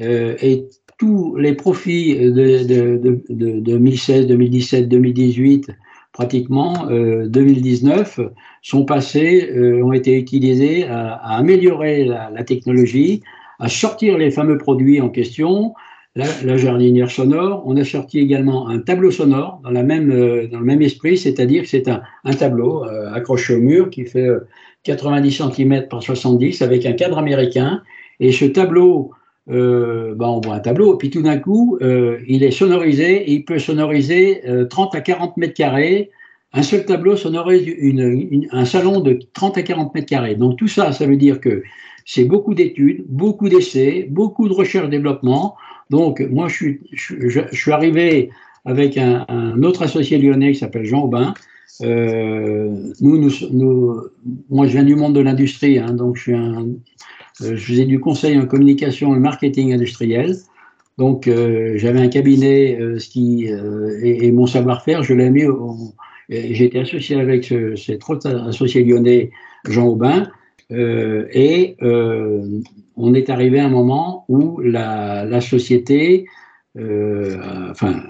Euh, 0.00 0.36
et 0.40 0.68
tous 0.98 1.36
les 1.36 1.54
profits 1.54 2.16
de, 2.16 3.60
2016, 3.60 4.26
2017, 4.26 4.88
2018 4.88 5.70
pratiquement 6.12 6.86
2019 6.86 8.20
sont 8.62 8.84
passés, 8.84 9.50
ont 9.82 9.92
été 9.92 10.16
utilisés 10.16 10.84
à, 10.84 11.14
améliorer 11.14 12.04
la, 12.04 12.44
technologie, 12.44 13.24
à 13.58 13.68
sortir 13.68 14.16
les 14.16 14.30
fameux 14.30 14.56
produits 14.56 15.00
en 15.00 15.08
question, 15.08 15.74
la, 16.16 16.56
jardinière 16.56 17.10
sonore. 17.10 17.62
On 17.66 17.76
a 17.76 17.84
sorti 17.84 18.18
également 18.18 18.68
un 18.68 18.78
tableau 18.78 19.10
sonore 19.10 19.60
dans, 19.64 19.70
même, 19.70 20.08
dans 20.48 20.58
le 20.60 20.64
même 20.64 20.82
esprit, 20.82 21.18
c'est-à-dire 21.18 21.64
c'est 21.66 21.88
un, 21.88 22.02
tableau 22.38 22.84
accroché 23.12 23.56
au 23.56 23.60
mur 23.60 23.90
qui 23.90 24.04
fait 24.04 24.28
90 24.84 25.42
cm 25.54 25.88
par 25.88 26.02
70 26.02 26.62
avec 26.62 26.86
un 26.86 26.92
cadre 26.92 27.18
américain. 27.18 27.82
Et 28.20 28.30
ce 28.30 28.44
tableau 28.44 29.12
euh, 29.50 30.14
ben 30.14 30.26
on 30.26 30.40
voit 30.40 30.54
un 30.54 30.60
tableau, 30.60 30.94
et 30.94 30.98
puis 30.98 31.10
tout 31.10 31.20
d'un 31.20 31.36
coup, 31.36 31.76
euh, 31.82 32.18
il 32.26 32.42
est 32.42 32.50
sonorisé, 32.50 33.30
il 33.30 33.44
peut 33.44 33.58
sonoriser 33.58 34.40
30 34.70 34.94
euh, 34.94 34.98
à 34.98 35.00
40 35.00 35.36
mètres 35.36 35.54
carrés. 35.54 36.10
Un 36.54 36.62
seul 36.62 36.84
tableau 36.84 37.16
sonorise 37.16 37.68
un 38.52 38.64
salon 38.64 39.00
de 39.00 39.18
30 39.32 39.58
à 39.58 39.62
40 39.62 39.94
mètres 39.94 40.06
carrés. 40.06 40.36
Donc 40.36 40.56
tout 40.56 40.68
ça, 40.68 40.92
ça 40.92 41.04
veut 41.04 41.16
dire 41.16 41.40
que 41.40 41.62
c'est 42.06 42.24
beaucoup 42.24 42.54
d'études, 42.54 43.04
beaucoup 43.08 43.48
d'essais, 43.48 44.06
beaucoup 44.08 44.48
de 44.48 44.54
recherche-développement. 44.54 45.56
Donc 45.90 46.20
moi, 46.20 46.48
je 46.48 46.54
suis, 46.54 46.80
je, 46.92 47.70
arrivé 47.70 48.30
avec 48.64 48.96
un, 48.96 49.62
autre 49.62 49.82
associé 49.82 50.18
lyonnais 50.18 50.52
qui 50.52 50.58
s'appelle 50.58 50.84
Jean 50.84 51.02
Aubin. 51.02 51.34
nous, 51.80 52.90
nous, 53.00 54.00
moi, 54.50 54.66
je 54.66 54.72
viens 54.72 54.84
du 54.84 54.96
monde 54.96 55.14
de 55.14 55.20
l'industrie, 55.20 55.78
hein, 55.78 55.92
donc 55.92 56.18
euh, 57.42 57.56
je 57.56 57.56
faisais 57.56 57.84
du 57.84 58.00
conseil 58.00 58.38
en 58.38 58.46
communication 58.46 59.14
et 59.14 59.18
marketing 59.18 59.72
industriel. 59.72 60.36
Donc, 60.98 61.26
euh, 61.26 61.72
j'avais 61.76 62.00
un 62.00 62.08
cabinet 62.08 62.78
euh, 62.80 62.98
et, 64.02 64.30
mon 64.30 64.46
savoir-faire, 64.46 65.02
je 65.02 65.14
l'ai 65.14 65.30
mis. 65.30 65.44
J'ai 66.28 66.64
été 66.64 66.78
associé 66.80 67.20
avec 67.20 67.44
ce, 67.44 67.76
cet 67.76 68.08
autre 68.08 68.28
associé 68.28 68.84
lyonnais, 68.84 69.30
Jean 69.68 69.88
Aubin, 69.88 70.28
et 70.70 71.76
on 72.96 73.14
est 73.14 73.30
arrivé 73.30 73.60
à 73.60 73.66
un 73.66 73.70
moment 73.70 74.24
où 74.28 74.60
la, 74.60 75.40
société, 75.40 76.26
enfin, 76.76 78.02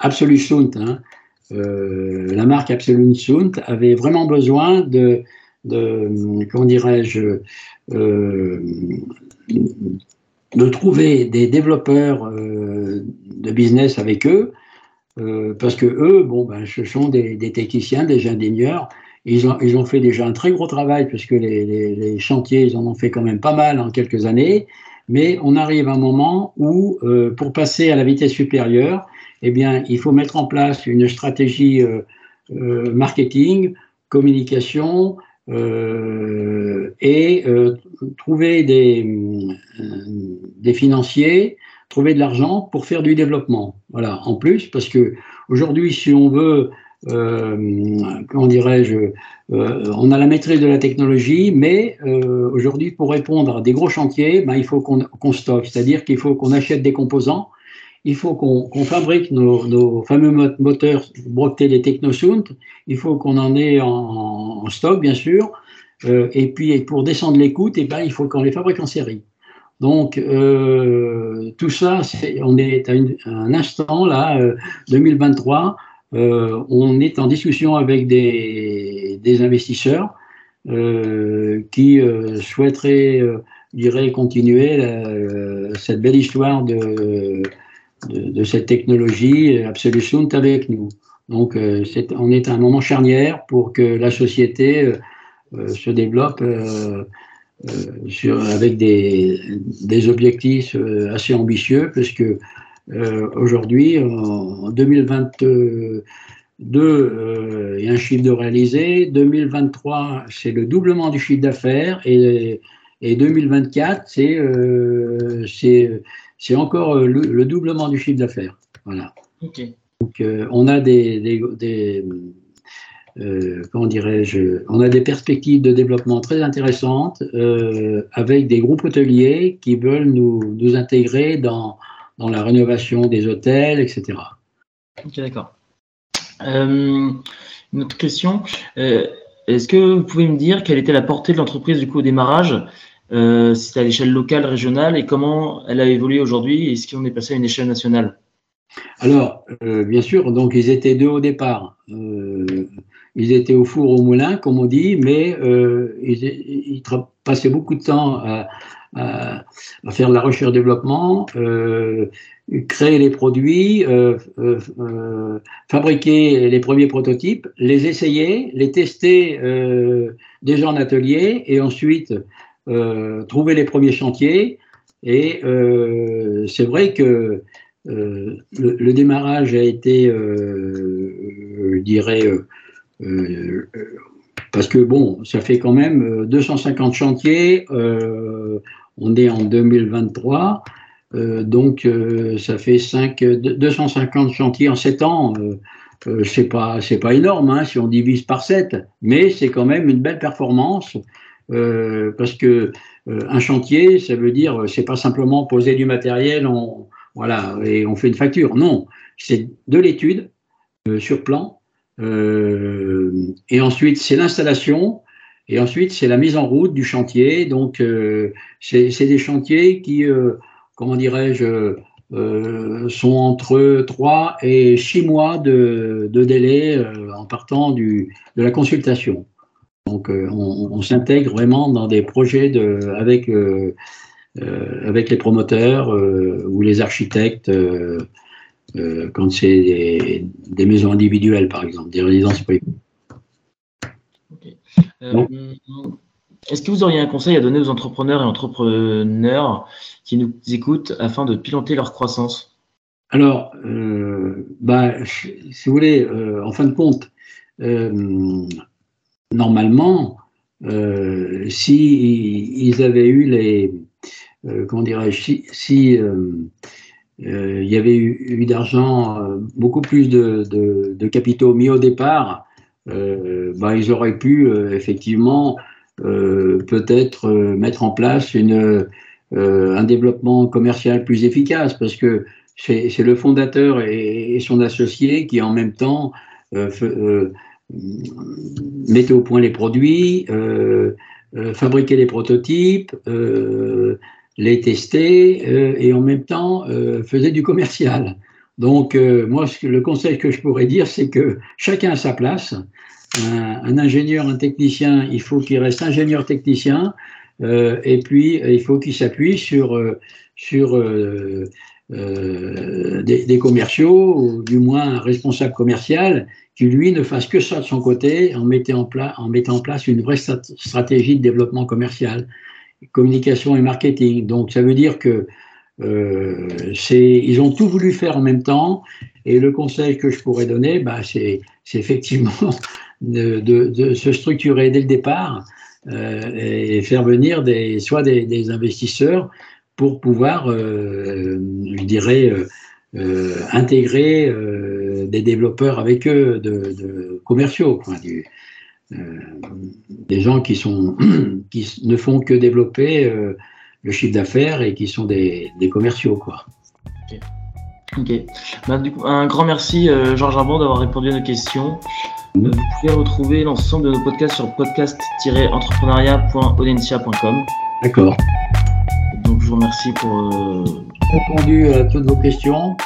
Absolute 0.00 0.76
hein, 0.76 1.00
la 1.50 2.46
marque 2.46 2.70
Absolute 2.70 3.60
avait 3.66 3.94
vraiment 3.94 4.26
besoin 4.26 4.82
de, 4.82 5.24
de 5.64 6.44
comment 6.50 6.64
dirais-je, 6.64 7.40
euh, 7.92 8.60
de 10.54 10.68
trouver 10.68 11.26
des 11.26 11.46
développeurs 11.46 12.26
euh, 12.26 13.04
de 13.26 13.50
business 13.50 13.98
avec 13.98 14.26
eux, 14.26 14.52
euh, 15.18 15.54
parce 15.54 15.74
que 15.74 15.86
eux, 15.86 16.22
bon, 16.22 16.44
ben, 16.44 16.64
ce 16.64 16.84
sont 16.84 17.08
des, 17.08 17.52
techniciens, 17.52 18.04
des 18.04 18.26
ingénieurs. 18.28 18.88
Ils 19.28 19.46
ont, 19.46 19.58
ils 19.60 19.76
ont 19.76 19.84
fait 19.84 20.00
déjà 20.00 20.26
un 20.26 20.32
très 20.32 20.52
gros 20.52 20.66
travail, 20.66 21.06
puisque 21.08 21.32
les, 21.32 21.64
les, 21.64 22.18
chantiers, 22.18 22.62
ils 22.62 22.76
en 22.76 22.86
ont 22.86 22.94
fait 22.94 23.10
quand 23.10 23.22
même 23.22 23.40
pas 23.40 23.54
mal 23.54 23.78
en 23.80 23.90
quelques 23.90 24.26
années. 24.26 24.66
Mais 25.08 25.38
on 25.42 25.56
arrive 25.56 25.88
à 25.88 25.92
un 25.92 25.98
moment 25.98 26.52
où, 26.56 26.98
pour 27.36 27.52
passer 27.52 27.90
à 27.90 27.96
la 27.96 28.04
vitesse 28.04 28.32
supérieure, 28.32 29.06
eh 29.42 29.50
bien, 29.50 29.82
il 29.88 29.98
faut 29.98 30.12
mettre 30.12 30.36
en 30.36 30.46
place 30.46 30.86
une 30.86 31.08
stratégie 31.08 31.82
marketing, 32.50 33.74
communication, 34.10 35.16
euh, 35.50 36.94
et 37.00 37.44
euh, 37.46 37.76
trouver 38.18 38.64
des, 38.64 39.02
euh, 39.80 39.84
des 40.56 40.74
financiers, 40.74 41.56
trouver 41.88 42.12
de 42.12 42.18
l'argent 42.18 42.68
pour 42.70 42.84
faire 42.84 43.02
du 43.02 43.14
développement. 43.14 43.80
Voilà, 43.90 44.20
en 44.26 44.34
plus, 44.34 44.66
parce 44.66 44.90
que 44.90 45.14
aujourd'hui, 45.48 45.92
si 45.92 46.12
on 46.12 46.28
veut, 46.28 46.70
comment 47.06 48.46
dirais-je, 48.46 49.12
on 49.50 50.10
a 50.10 50.18
la 50.18 50.26
maîtrise 50.26 50.60
de 50.60 50.66
la 50.66 50.78
technologie, 50.78 51.52
mais 51.54 51.96
aujourd'hui, 52.52 52.90
pour 52.90 53.10
répondre 53.10 53.58
à 53.58 53.60
des 53.60 53.72
gros 53.72 53.88
chantiers, 53.88 54.42
ben, 54.42 54.56
il 54.56 54.64
faut 54.64 54.80
qu'on 54.80 55.32
stocke, 55.32 55.66
c'est-à-dire 55.66 56.04
qu'il 56.04 56.18
faut 56.18 56.34
qu'on 56.34 56.52
achète 56.52 56.82
des 56.82 56.92
composants. 56.92 57.50
Il 58.04 58.14
faut 58.14 58.34
qu'on 58.34 58.84
fabrique 58.84 59.30
nos, 59.30 60.02
fameux 60.04 60.54
moteurs 60.58 61.04
brevetés 61.26 61.68
des 61.68 61.82
Technosound, 61.82 62.44
il 62.86 62.96
faut 62.96 63.16
qu'on 63.16 63.36
en 63.36 63.56
ait 63.56 63.80
en, 63.80 64.66
stock, 64.70 65.00
bien 65.00 65.14
sûr, 65.14 65.52
euh, 66.04 66.28
et 66.32 66.48
puis 66.48 66.78
pour 66.82 67.02
descendre 67.02 67.38
les 67.38 67.52
coûts, 67.52 67.72
eh 67.76 67.84
ben, 67.84 68.00
il 68.00 68.12
faut 68.12 68.28
qu'on 68.28 68.42
les 68.42 68.52
fabrique 68.52 68.80
en 68.80 68.86
série. 68.86 69.22
Donc, 69.80 70.16
euh, 70.18 71.50
tout 71.58 71.70
ça, 71.70 72.00
on 72.42 72.56
est 72.56 72.88
à, 72.88 72.92
un 73.26 73.54
instant, 73.54 74.06
là, 74.06 74.40
2023, 74.88 75.76
euh, 76.14 76.64
on 76.68 77.00
est 77.00 77.18
en 77.18 77.26
discussion 77.26 77.76
avec 77.76 78.06
des, 78.06 79.20
investisseurs 79.40 80.14
qui 81.70 82.00
souhaiteraient, 82.40 83.20
je 83.72 83.78
dirais, 83.78 84.10
continuer 84.10 84.80
cette 85.78 86.00
belle 86.00 86.16
histoire 86.16 86.62
de 86.64 87.42
cette 88.44 88.66
technologie 88.66 89.62
Absolution 89.62 90.26
avec 90.28 90.68
nous. 90.68 90.88
Donc, 91.28 91.56
euh, 91.56 91.84
on 92.12 92.30
est 92.30 92.48
à 92.48 92.54
un 92.54 92.58
moment 92.58 92.80
charnière 92.80 93.44
pour 93.46 93.72
que 93.72 93.82
la 93.82 94.10
société 94.10 94.82
euh, 94.82 94.96
euh, 95.54 95.68
se 95.68 95.90
développe 95.90 96.42
avec 97.62 98.76
des, 98.76 99.40
des, 99.84 100.08
objectifs 100.08 100.76
assez 101.10 101.34
ambitieux, 101.34 101.90
parce 101.94 102.10
que 102.10 102.38
aujourd'hui, 103.34 103.98
en 103.98 104.70
2022, 104.70 106.04
il 107.78 107.84
y 107.84 107.88
a 107.88 107.92
un 107.92 107.96
chiffre 107.96 108.24
de 108.24 108.30
réalisé. 108.30 109.06
2023, 109.06 110.24
c'est 110.30 110.52
le 110.52 110.66
doublement 110.66 111.10
du 111.10 111.18
chiffre 111.18 111.42
d'affaires. 111.42 112.00
Et, 112.04 112.60
et 113.00 113.16
2024, 113.16 114.02
c'est 114.06 114.38
c'est 116.38 116.54
encore 116.54 116.96
euh, 116.96 117.06
le, 117.06 117.44
doublement 117.44 117.88
du 117.88 117.98
chiffre 117.98 118.18
d'affaires. 118.18 118.58
Voilà. 118.84 119.12
Donc, 120.00 120.20
euh, 120.20 120.46
on 120.50 120.68
a 120.68 120.80
des, 120.80 121.42
euh, 123.18 123.62
comment 123.72 123.86
dirais-je, 123.86 124.62
on 124.68 124.80
a 124.80 124.88
des 124.88 125.00
perspectives 125.00 125.60
de 125.60 125.72
développement 125.72 126.20
très 126.20 126.40
intéressantes 126.40 127.22
avec 128.12 128.46
des 128.46 128.60
groupes 128.60 128.84
hôteliers 128.84 129.58
qui 129.60 129.76
veulent 129.76 130.10
nous, 130.10 130.54
nous 130.56 130.76
intégrer 130.76 131.36
dans, 131.36 131.78
dans, 132.18 132.28
la 132.28 132.42
rénovation 132.42 133.02
des 133.06 133.26
hôtels, 133.26 133.80
etc. 133.80 134.18
Ok, 135.04 135.16
d'accord. 135.16 135.54
une 136.40 137.22
autre 137.74 137.96
question. 137.96 138.42
Est-ce 138.76 139.68
que 139.68 139.76
vous 139.76 140.02
pouvez 140.02 140.28
me 140.28 140.36
dire 140.36 140.62
quelle 140.62 140.78
était 140.78 140.92
la 140.92 141.02
portée 141.02 141.32
de 141.32 141.38
l'entreprise 141.38 141.78
du 141.78 141.88
coup 141.88 141.98
au 141.98 142.02
démarrage 142.02 142.66
euh, 143.10 143.54
c'était 143.54 143.80
à 143.80 143.82
l'échelle 143.84 144.12
locale, 144.12 144.44
régionale, 144.44 144.96
et 144.96 145.06
comment 145.06 145.66
elle 145.66 145.80
a 145.80 145.86
évolué 145.86 146.20
aujourd'hui 146.20 146.72
Est-ce 146.72 146.94
qu'on 146.94 147.04
est 147.04 147.10
passé 147.10 147.34
à 147.34 147.36
une 147.36 147.44
échelle 147.44 147.68
nationale? 147.68 148.18
Alors, 148.98 149.44
euh, 149.62 149.84
bien 149.84 150.02
sûr, 150.02 150.30
donc 150.32 150.52
ils 150.54 150.68
étaient 150.68 150.94
deux 150.94 151.08
au 151.08 151.20
départ. 151.20 151.78
Euh, 153.18 153.22
ils 153.22 153.32
étaient 153.32 153.54
au 153.54 153.64
four 153.64 153.90
au 153.90 154.02
moulin, 154.02 154.36
comme 154.36 154.58
on 154.58 154.66
dit, 154.66 154.96
mais 154.96 155.36
ils, 156.02 156.82
passaient 157.24 157.50
beaucoup 157.50 157.74
de 157.74 157.82
temps 157.82 158.22
à, 158.24 158.48
faire 159.90 160.08
la 160.08 160.20
recherche-développement, 160.20 161.26
créer 162.68 162.98
les 162.98 163.10
produits, 163.10 163.84
fabriquer 165.70 166.48
les 166.48 166.60
premiers 166.60 166.86
prototypes, 166.86 167.46
les 167.58 167.86
essayer, 167.86 168.50
les 168.54 168.70
tester 168.72 169.38
déjà 170.42 170.68
en 170.68 170.76
atelier, 170.76 171.44
et 171.46 171.60
ensuite 171.60 172.14
euh, 172.68 173.24
trouver 173.24 173.54
les 173.54 173.64
premiers 173.64 173.92
chantiers. 173.92 174.58
Et 175.02 175.40
euh, 175.44 176.46
c'est 176.46 176.66
vrai 176.66 176.92
que 176.92 177.44
euh, 177.88 178.36
le, 178.58 178.92
démarrage 178.92 179.54
a 179.54 179.62
été, 179.62 180.10
je 180.10 181.78
dirais, 181.78 182.24
parce 184.52 184.68
que 184.68 184.78
bon, 184.78 185.22
ça 185.24 185.40
fait 185.40 185.58
quand 185.58 185.72
même 185.72 186.26
250 186.26 186.94
chantiers, 186.94 187.66
on 187.70 189.14
est 189.16 189.28
en 189.28 189.44
2023, 189.44 190.64
donc 191.12 191.86
ça 192.38 192.58
fait 192.58 192.78
5, 192.78 193.22
250 193.22 194.32
chantiers 194.32 194.68
en 194.68 194.74
7 194.74 195.02
ans. 195.02 195.34
Euh, 196.06 196.22
c'est 196.22 196.44
pas 196.44 196.80
c'est 196.80 196.98
pas 196.98 197.12
énorme 197.14 197.50
hein, 197.50 197.64
si 197.64 197.78
on 197.78 197.88
divise 197.88 198.22
par 198.22 198.44
7, 198.44 198.76
mais 199.02 199.30
c'est 199.30 199.48
quand 199.48 199.64
même 199.64 199.88
une 199.88 200.00
belle 200.00 200.20
performance 200.20 200.96
euh, 201.50 202.12
parce 202.16 202.34
que 202.34 202.72
euh, 203.08 203.20
un 203.28 203.40
chantier, 203.40 203.98
ça 203.98 204.14
veut 204.14 204.32
dire 204.32 204.64
c'est 204.68 204.84
pas 204.84 204.96
simplement 204.96 205.46
poser 205.46 205.74
du 205.74 205.86
matériel, 205.86 206.46
on, 206.46 206.88
voilà, 207.14 207.58
et 207.64 207.86
on 207.86 207.96
fait 207.96 208.08
une 208.08 208.14
facture. 208.14 208.54
Non, 208.54 208.86
c'est 209.16 209.50
de 209.66 209.78
l'étude 209.78 210.30
euh, 210.88 211.00
sur 211.00 211.24
plan, 211.24 211.57
et 212.00 213.60
ensuite 213.60 213.98
c'est 213.98 214.16
l'installation, 214.16 215.02
et 215.48 215.58
ensuite 215.58 215.92
c'est 215.92 216.06
la 216.06 216.16
mise 216.16 216.36
en 216.36 216.46
route 216.46 216.74
du 216.74 216.84
chantier. 216.84 217.46
Donc 217.46 217.82
c'est 218.60 219.06
des 219.06 219.18
chantiers 219.18 219.82
qui, 219.82 220.04
comment 220.76 220.96
dirais-je, 220.96 221.76
sont 222.88 223.16
entre 223.16 223.84
3 223.86 224.36
et 224.42 224.76
6 224.76 225.02
mois 225.02 225.38
de, 225.38 226.08
délai 226.12 226.84
en 227.16 227.24
partant 227.24 227.72
du, 227.72 228.14
de 228.36 228.42
la 228.42 228.50
consultation. 228.50 229.26
Donc 229.86 230.08
on, 230.10 230.82
s'intègre 230.82 231.32
vraiment 231.32 231.68
dans 231.70 231.88
des 231.88 232.02
projets 232.02 232.50
de, 232.50 232.78
avec, 232.96 233.30
avec 234.40 235.10
les 235.10 235.16
promoteurs 235.16 235.88
ou 235.88 236.60
les 236.62 236.80
architectes 236.80 237.50
quand 238.74 239.30
c'est 239.30 240.24
des, 240.46 240.66
maisons 240.66 240.92
individuelles, 240.92 241.48
par 241.48 241.64
exemple, 241.64 241.90
des 241.90 242.02
résidences 242.02 242.42
privées. 242.42 242.62
Est-ce 246.50 246.62
que 246.62 246.70
vous 246.70 246.82
auriez 246.82 247.00
un 247.00 247.06
conseil 247.06 247.36
à 247.36 247.40
donner 247.40 247.58
aux 247.58 247.68
entrepreneurs 247.68 248.22
et 248.22 248.24
entrepreneurs 248.24 249.68
qui 250.04 250.16
nous 250.16 250.32
écoutent 250.48 250.92
afin 250.98 251.24
de 251.24 251.36
piloter 251.36 251.74
leur 251.74 251.92
croissance? 251.92 252.58
Alors, 253.10 253.54
euh, 253.64 254.46
bah, 254.60 255.04
si 255.04 255.40
vous 255.66 255.72
voulez, 255.72 256.04
euh, 256.04 256.44
en 256.44 256.52
fin 256.52 256.64
de 256.64 256.74
compte, 256.74 257.10
euh, 257.60 258.46
normalement, 259.32 260.18
si 261.48 262.68
ils 262.68 262.82
avaient 262.82 263.06
eu 263.06 263.24
les, 263.24 263.72
comment 264.66 264.82
dirais-je, 264.82 265.42
si, 265.52 265.98
il 267.18 267.64
y 267.64 267.76
avait 267.76 267.96
eu, 267.96 268.46
d'argent, 268.46 269.18
beaucoup 269.56 269.80
plus 269.80 270.08
de, 270.08 271.08
capitaux 271.08 271.54
mis 271.54 271.68
au 271.68 271.78
départ, 271.78 272.46
bah, 272.86 273.76
ils 273.76 273.90
auraient 273.92 274.18
pu 274.18 274.50
effectivement 274.72 275.56
euh, 276.04 276.58
peut-être 276.58 277.26
euh, 277.26 277.56
mettre 277.56 277.82
en 277.82 277.90
place 277.90 278.34
une, 278.34 278.86
euh, 279.34 279.76
un 279.76 279.82
développement 279.82 280.46
commercial 280.46 281.04
plus 281.04 281.24
efficace 281.24 281.74
parce 281.74 281.96
que 281.96 282.24
c'est 282.56 282.96
le 282.98 283.14
fondateur 283.16 283.80
et, 283.80 284.38
son 284.40 284.60
associé 284.60 285.26
qui 285.26 285.40
en 285.40 285.52
même 285.52 285.72
temps 285.74 286.12
mettaient 288.88 289.12
au 289.12 289.20
point 289.20 289.40
les 289.40 289.50
produits, 289.50 290.26
fabriquaient 291.54 291.94
les 291.94 292.06
prototypes, 292.06 292.96
les 294.38 294.60
tester 294.60 295.84
et 295.84 295.92
en 295.92 296.00
même 296.00 296.24
temps 296.24 296.64
faisaient 297.04 297.32
du 297.32 297.42
commercial. 297.42 298.16
Donc, 298.56 298.94
moi, 298.94 299.44
le 299.62 299.80
conseil 299.80 300.16
que 300.16 300.30
je 300.30 300.40
pourrais 300.40 300.66
dire, 300.66 300.86
c'est 300.86 301.10
que 301.10 301.38
chacun 301.56 301.90
a 301.90 301.96
sa 301.96 302.12
place 302.12 302.54
un, 303.16 303.78
ingénieur, 303.78 304.26
un 304.26 304.36
technicien, 304.36 305.08
il 305.10 305.20
faut 305.20 305.38
qu'il 305.38 305.58
reste 305.58 305.82
ingénieur 305.82 306.24
technicien, 306.24 306.94
euh, 307.42 307.80
et 307.84 307.98
puis 307.98 308.40
il 308.44 308.60
faut 308.60 308.78
qu'il 308.78 308.94
s'appuie 308.94 309.38
sur, 309.38 309.76
euh, 309.76 309.98
sur 310.36 310.76
euh, 310.76 311.48
des, 311.90 313.38
commerciaux, 313.38 314.18
ou 314.18 314.42
du 314.42 314.58
moins 314.58 314.82
un 314.82 315.00
responsable 315.00 315.54
commercial, 315.54 316.26
qui 316.56 316.64
lui 316.64 316.92
ne 316.92 317.02
fasse 317.02 317.26
que 317.26 317.40
ça 317.40 317.60
de 317.60 317.64
son 317.64 317.80
côté 317.80 318.34
en 318.34 318.44
mettant 318.44 318.88
en, 318.92 319.22
en, 319.22 319.28
mettant 319.28 319.56
en 319.56 319.60
place 319.60 319.86
une 319.86 320.02
vraie 320.02 320.16
stratégie 320.16 321.16
de 321.16 321.22
développement 321.22 321.66
commercial, 321.66 322.26
communication 322.92 323.56
et 323.56 323.62
marketing. 323.62 324.26
Donc 324.26 324.52
ça 324.52 324.62
veut 324.62 324.74
dire 324.74 324.98
que 324.98 325.26
ils 325.80 327.40
ont 327.40 327.52
tout 327.52 327.68
voulu 327.68 327.92
faire 327.92 328.16
en 328.16 328.20
même 328.20 328.42
temps, 328.42 328.82
et 329.24 329.38
le 329.38 329.52
conseil 329.52 329.98
que 329.98 330.10
je 330.10 330.22
pourrais 330.22 330.46
donner, 330.46 330.80
bah, 330.80 331.02
c'est 331.02 331.40
effectivement 331.74 332.50
de, 333.00 333.94
se 333.94 334.12
structurer 334.12 334.70
dès 334.70 334.80
le 334.80 334.86
départ 334.86 335.44
euh, 335.86 336.30
et 336.34 336.82
faire 336.82 337.04
venir 337.04 337.42
des, 337.42 337.78
soit 337.78 338.02
des, 338.02 338.50
investisseurs 338.50 339.30
pour 339.76 340.00
pouvoir, 340.00 340.50
euh, 340.50 341.38
je 341.76 341.84
dirais, 341.84 342.32
euh, 342.96 343.34
intégrer 343.52 344.34
des 345.06 345.22
développeurs 345.22 345.78
avec 345.78 346.06
eux, 346.06 346.38
de, 346.38 347.20
commerciaux, 347.24 347.80
des 348.90 350.20
gens 350.20 350.40
qui, 350.40 350.56
sont, 350.56 350.96
qui 351.50 351.80
ne 351.84 351.96
font 351.96 352.18
que 352.20 352.34
développer 352.34 353.12
le 353.82 353.92
chiffre 353.92 354.14
d'affaires 354.14 354.62
et 354.62 354.74
qui 354.74 354.88
sont 354.88 355.04
des, 355.04 355.52
commerciaux. 355.70 356.16
Quoi. 356.16 356.46
Ok. 357.96 358.12
Bah, 358.66 358.78
du 358.78 358.90
coup, 358.92 359.06
un 359.06 359.26
grand 359.26 359.44
merci, 359.44 359.88
Georges 360.14 360.36
Arbon, 360.36 360.58
d'avoir 360.58 360.78
répondu 360.78 361.10
à 361.10 361.18
nos 361.18 361.22
questions. 361.22 361.78
Vous 362.34 362.50
pouvez 362.80 362.92
retrouver 362.92 363.44
l'ensemble 363.44 363.86
de 363.86 363.92
nos 363.92 364.04
podcasts 364.04 364.34
sur 364.36 364.54
podcast-entrepreneuriat.audencia.com. 364.56 367.44
D'accord. 367.82 368.14
Donc 369.24 369.40
je 369.40 369.48
vous 369.48 369.56
remercie 369.56 369.92
pour... 369.92 370.12
Euh... 370.12 370.64
répondu 371.12 371.68
à 371.68 371.84
toutes 371.84 372.08
vos 372.08 372.16
questions. 372.16 372.76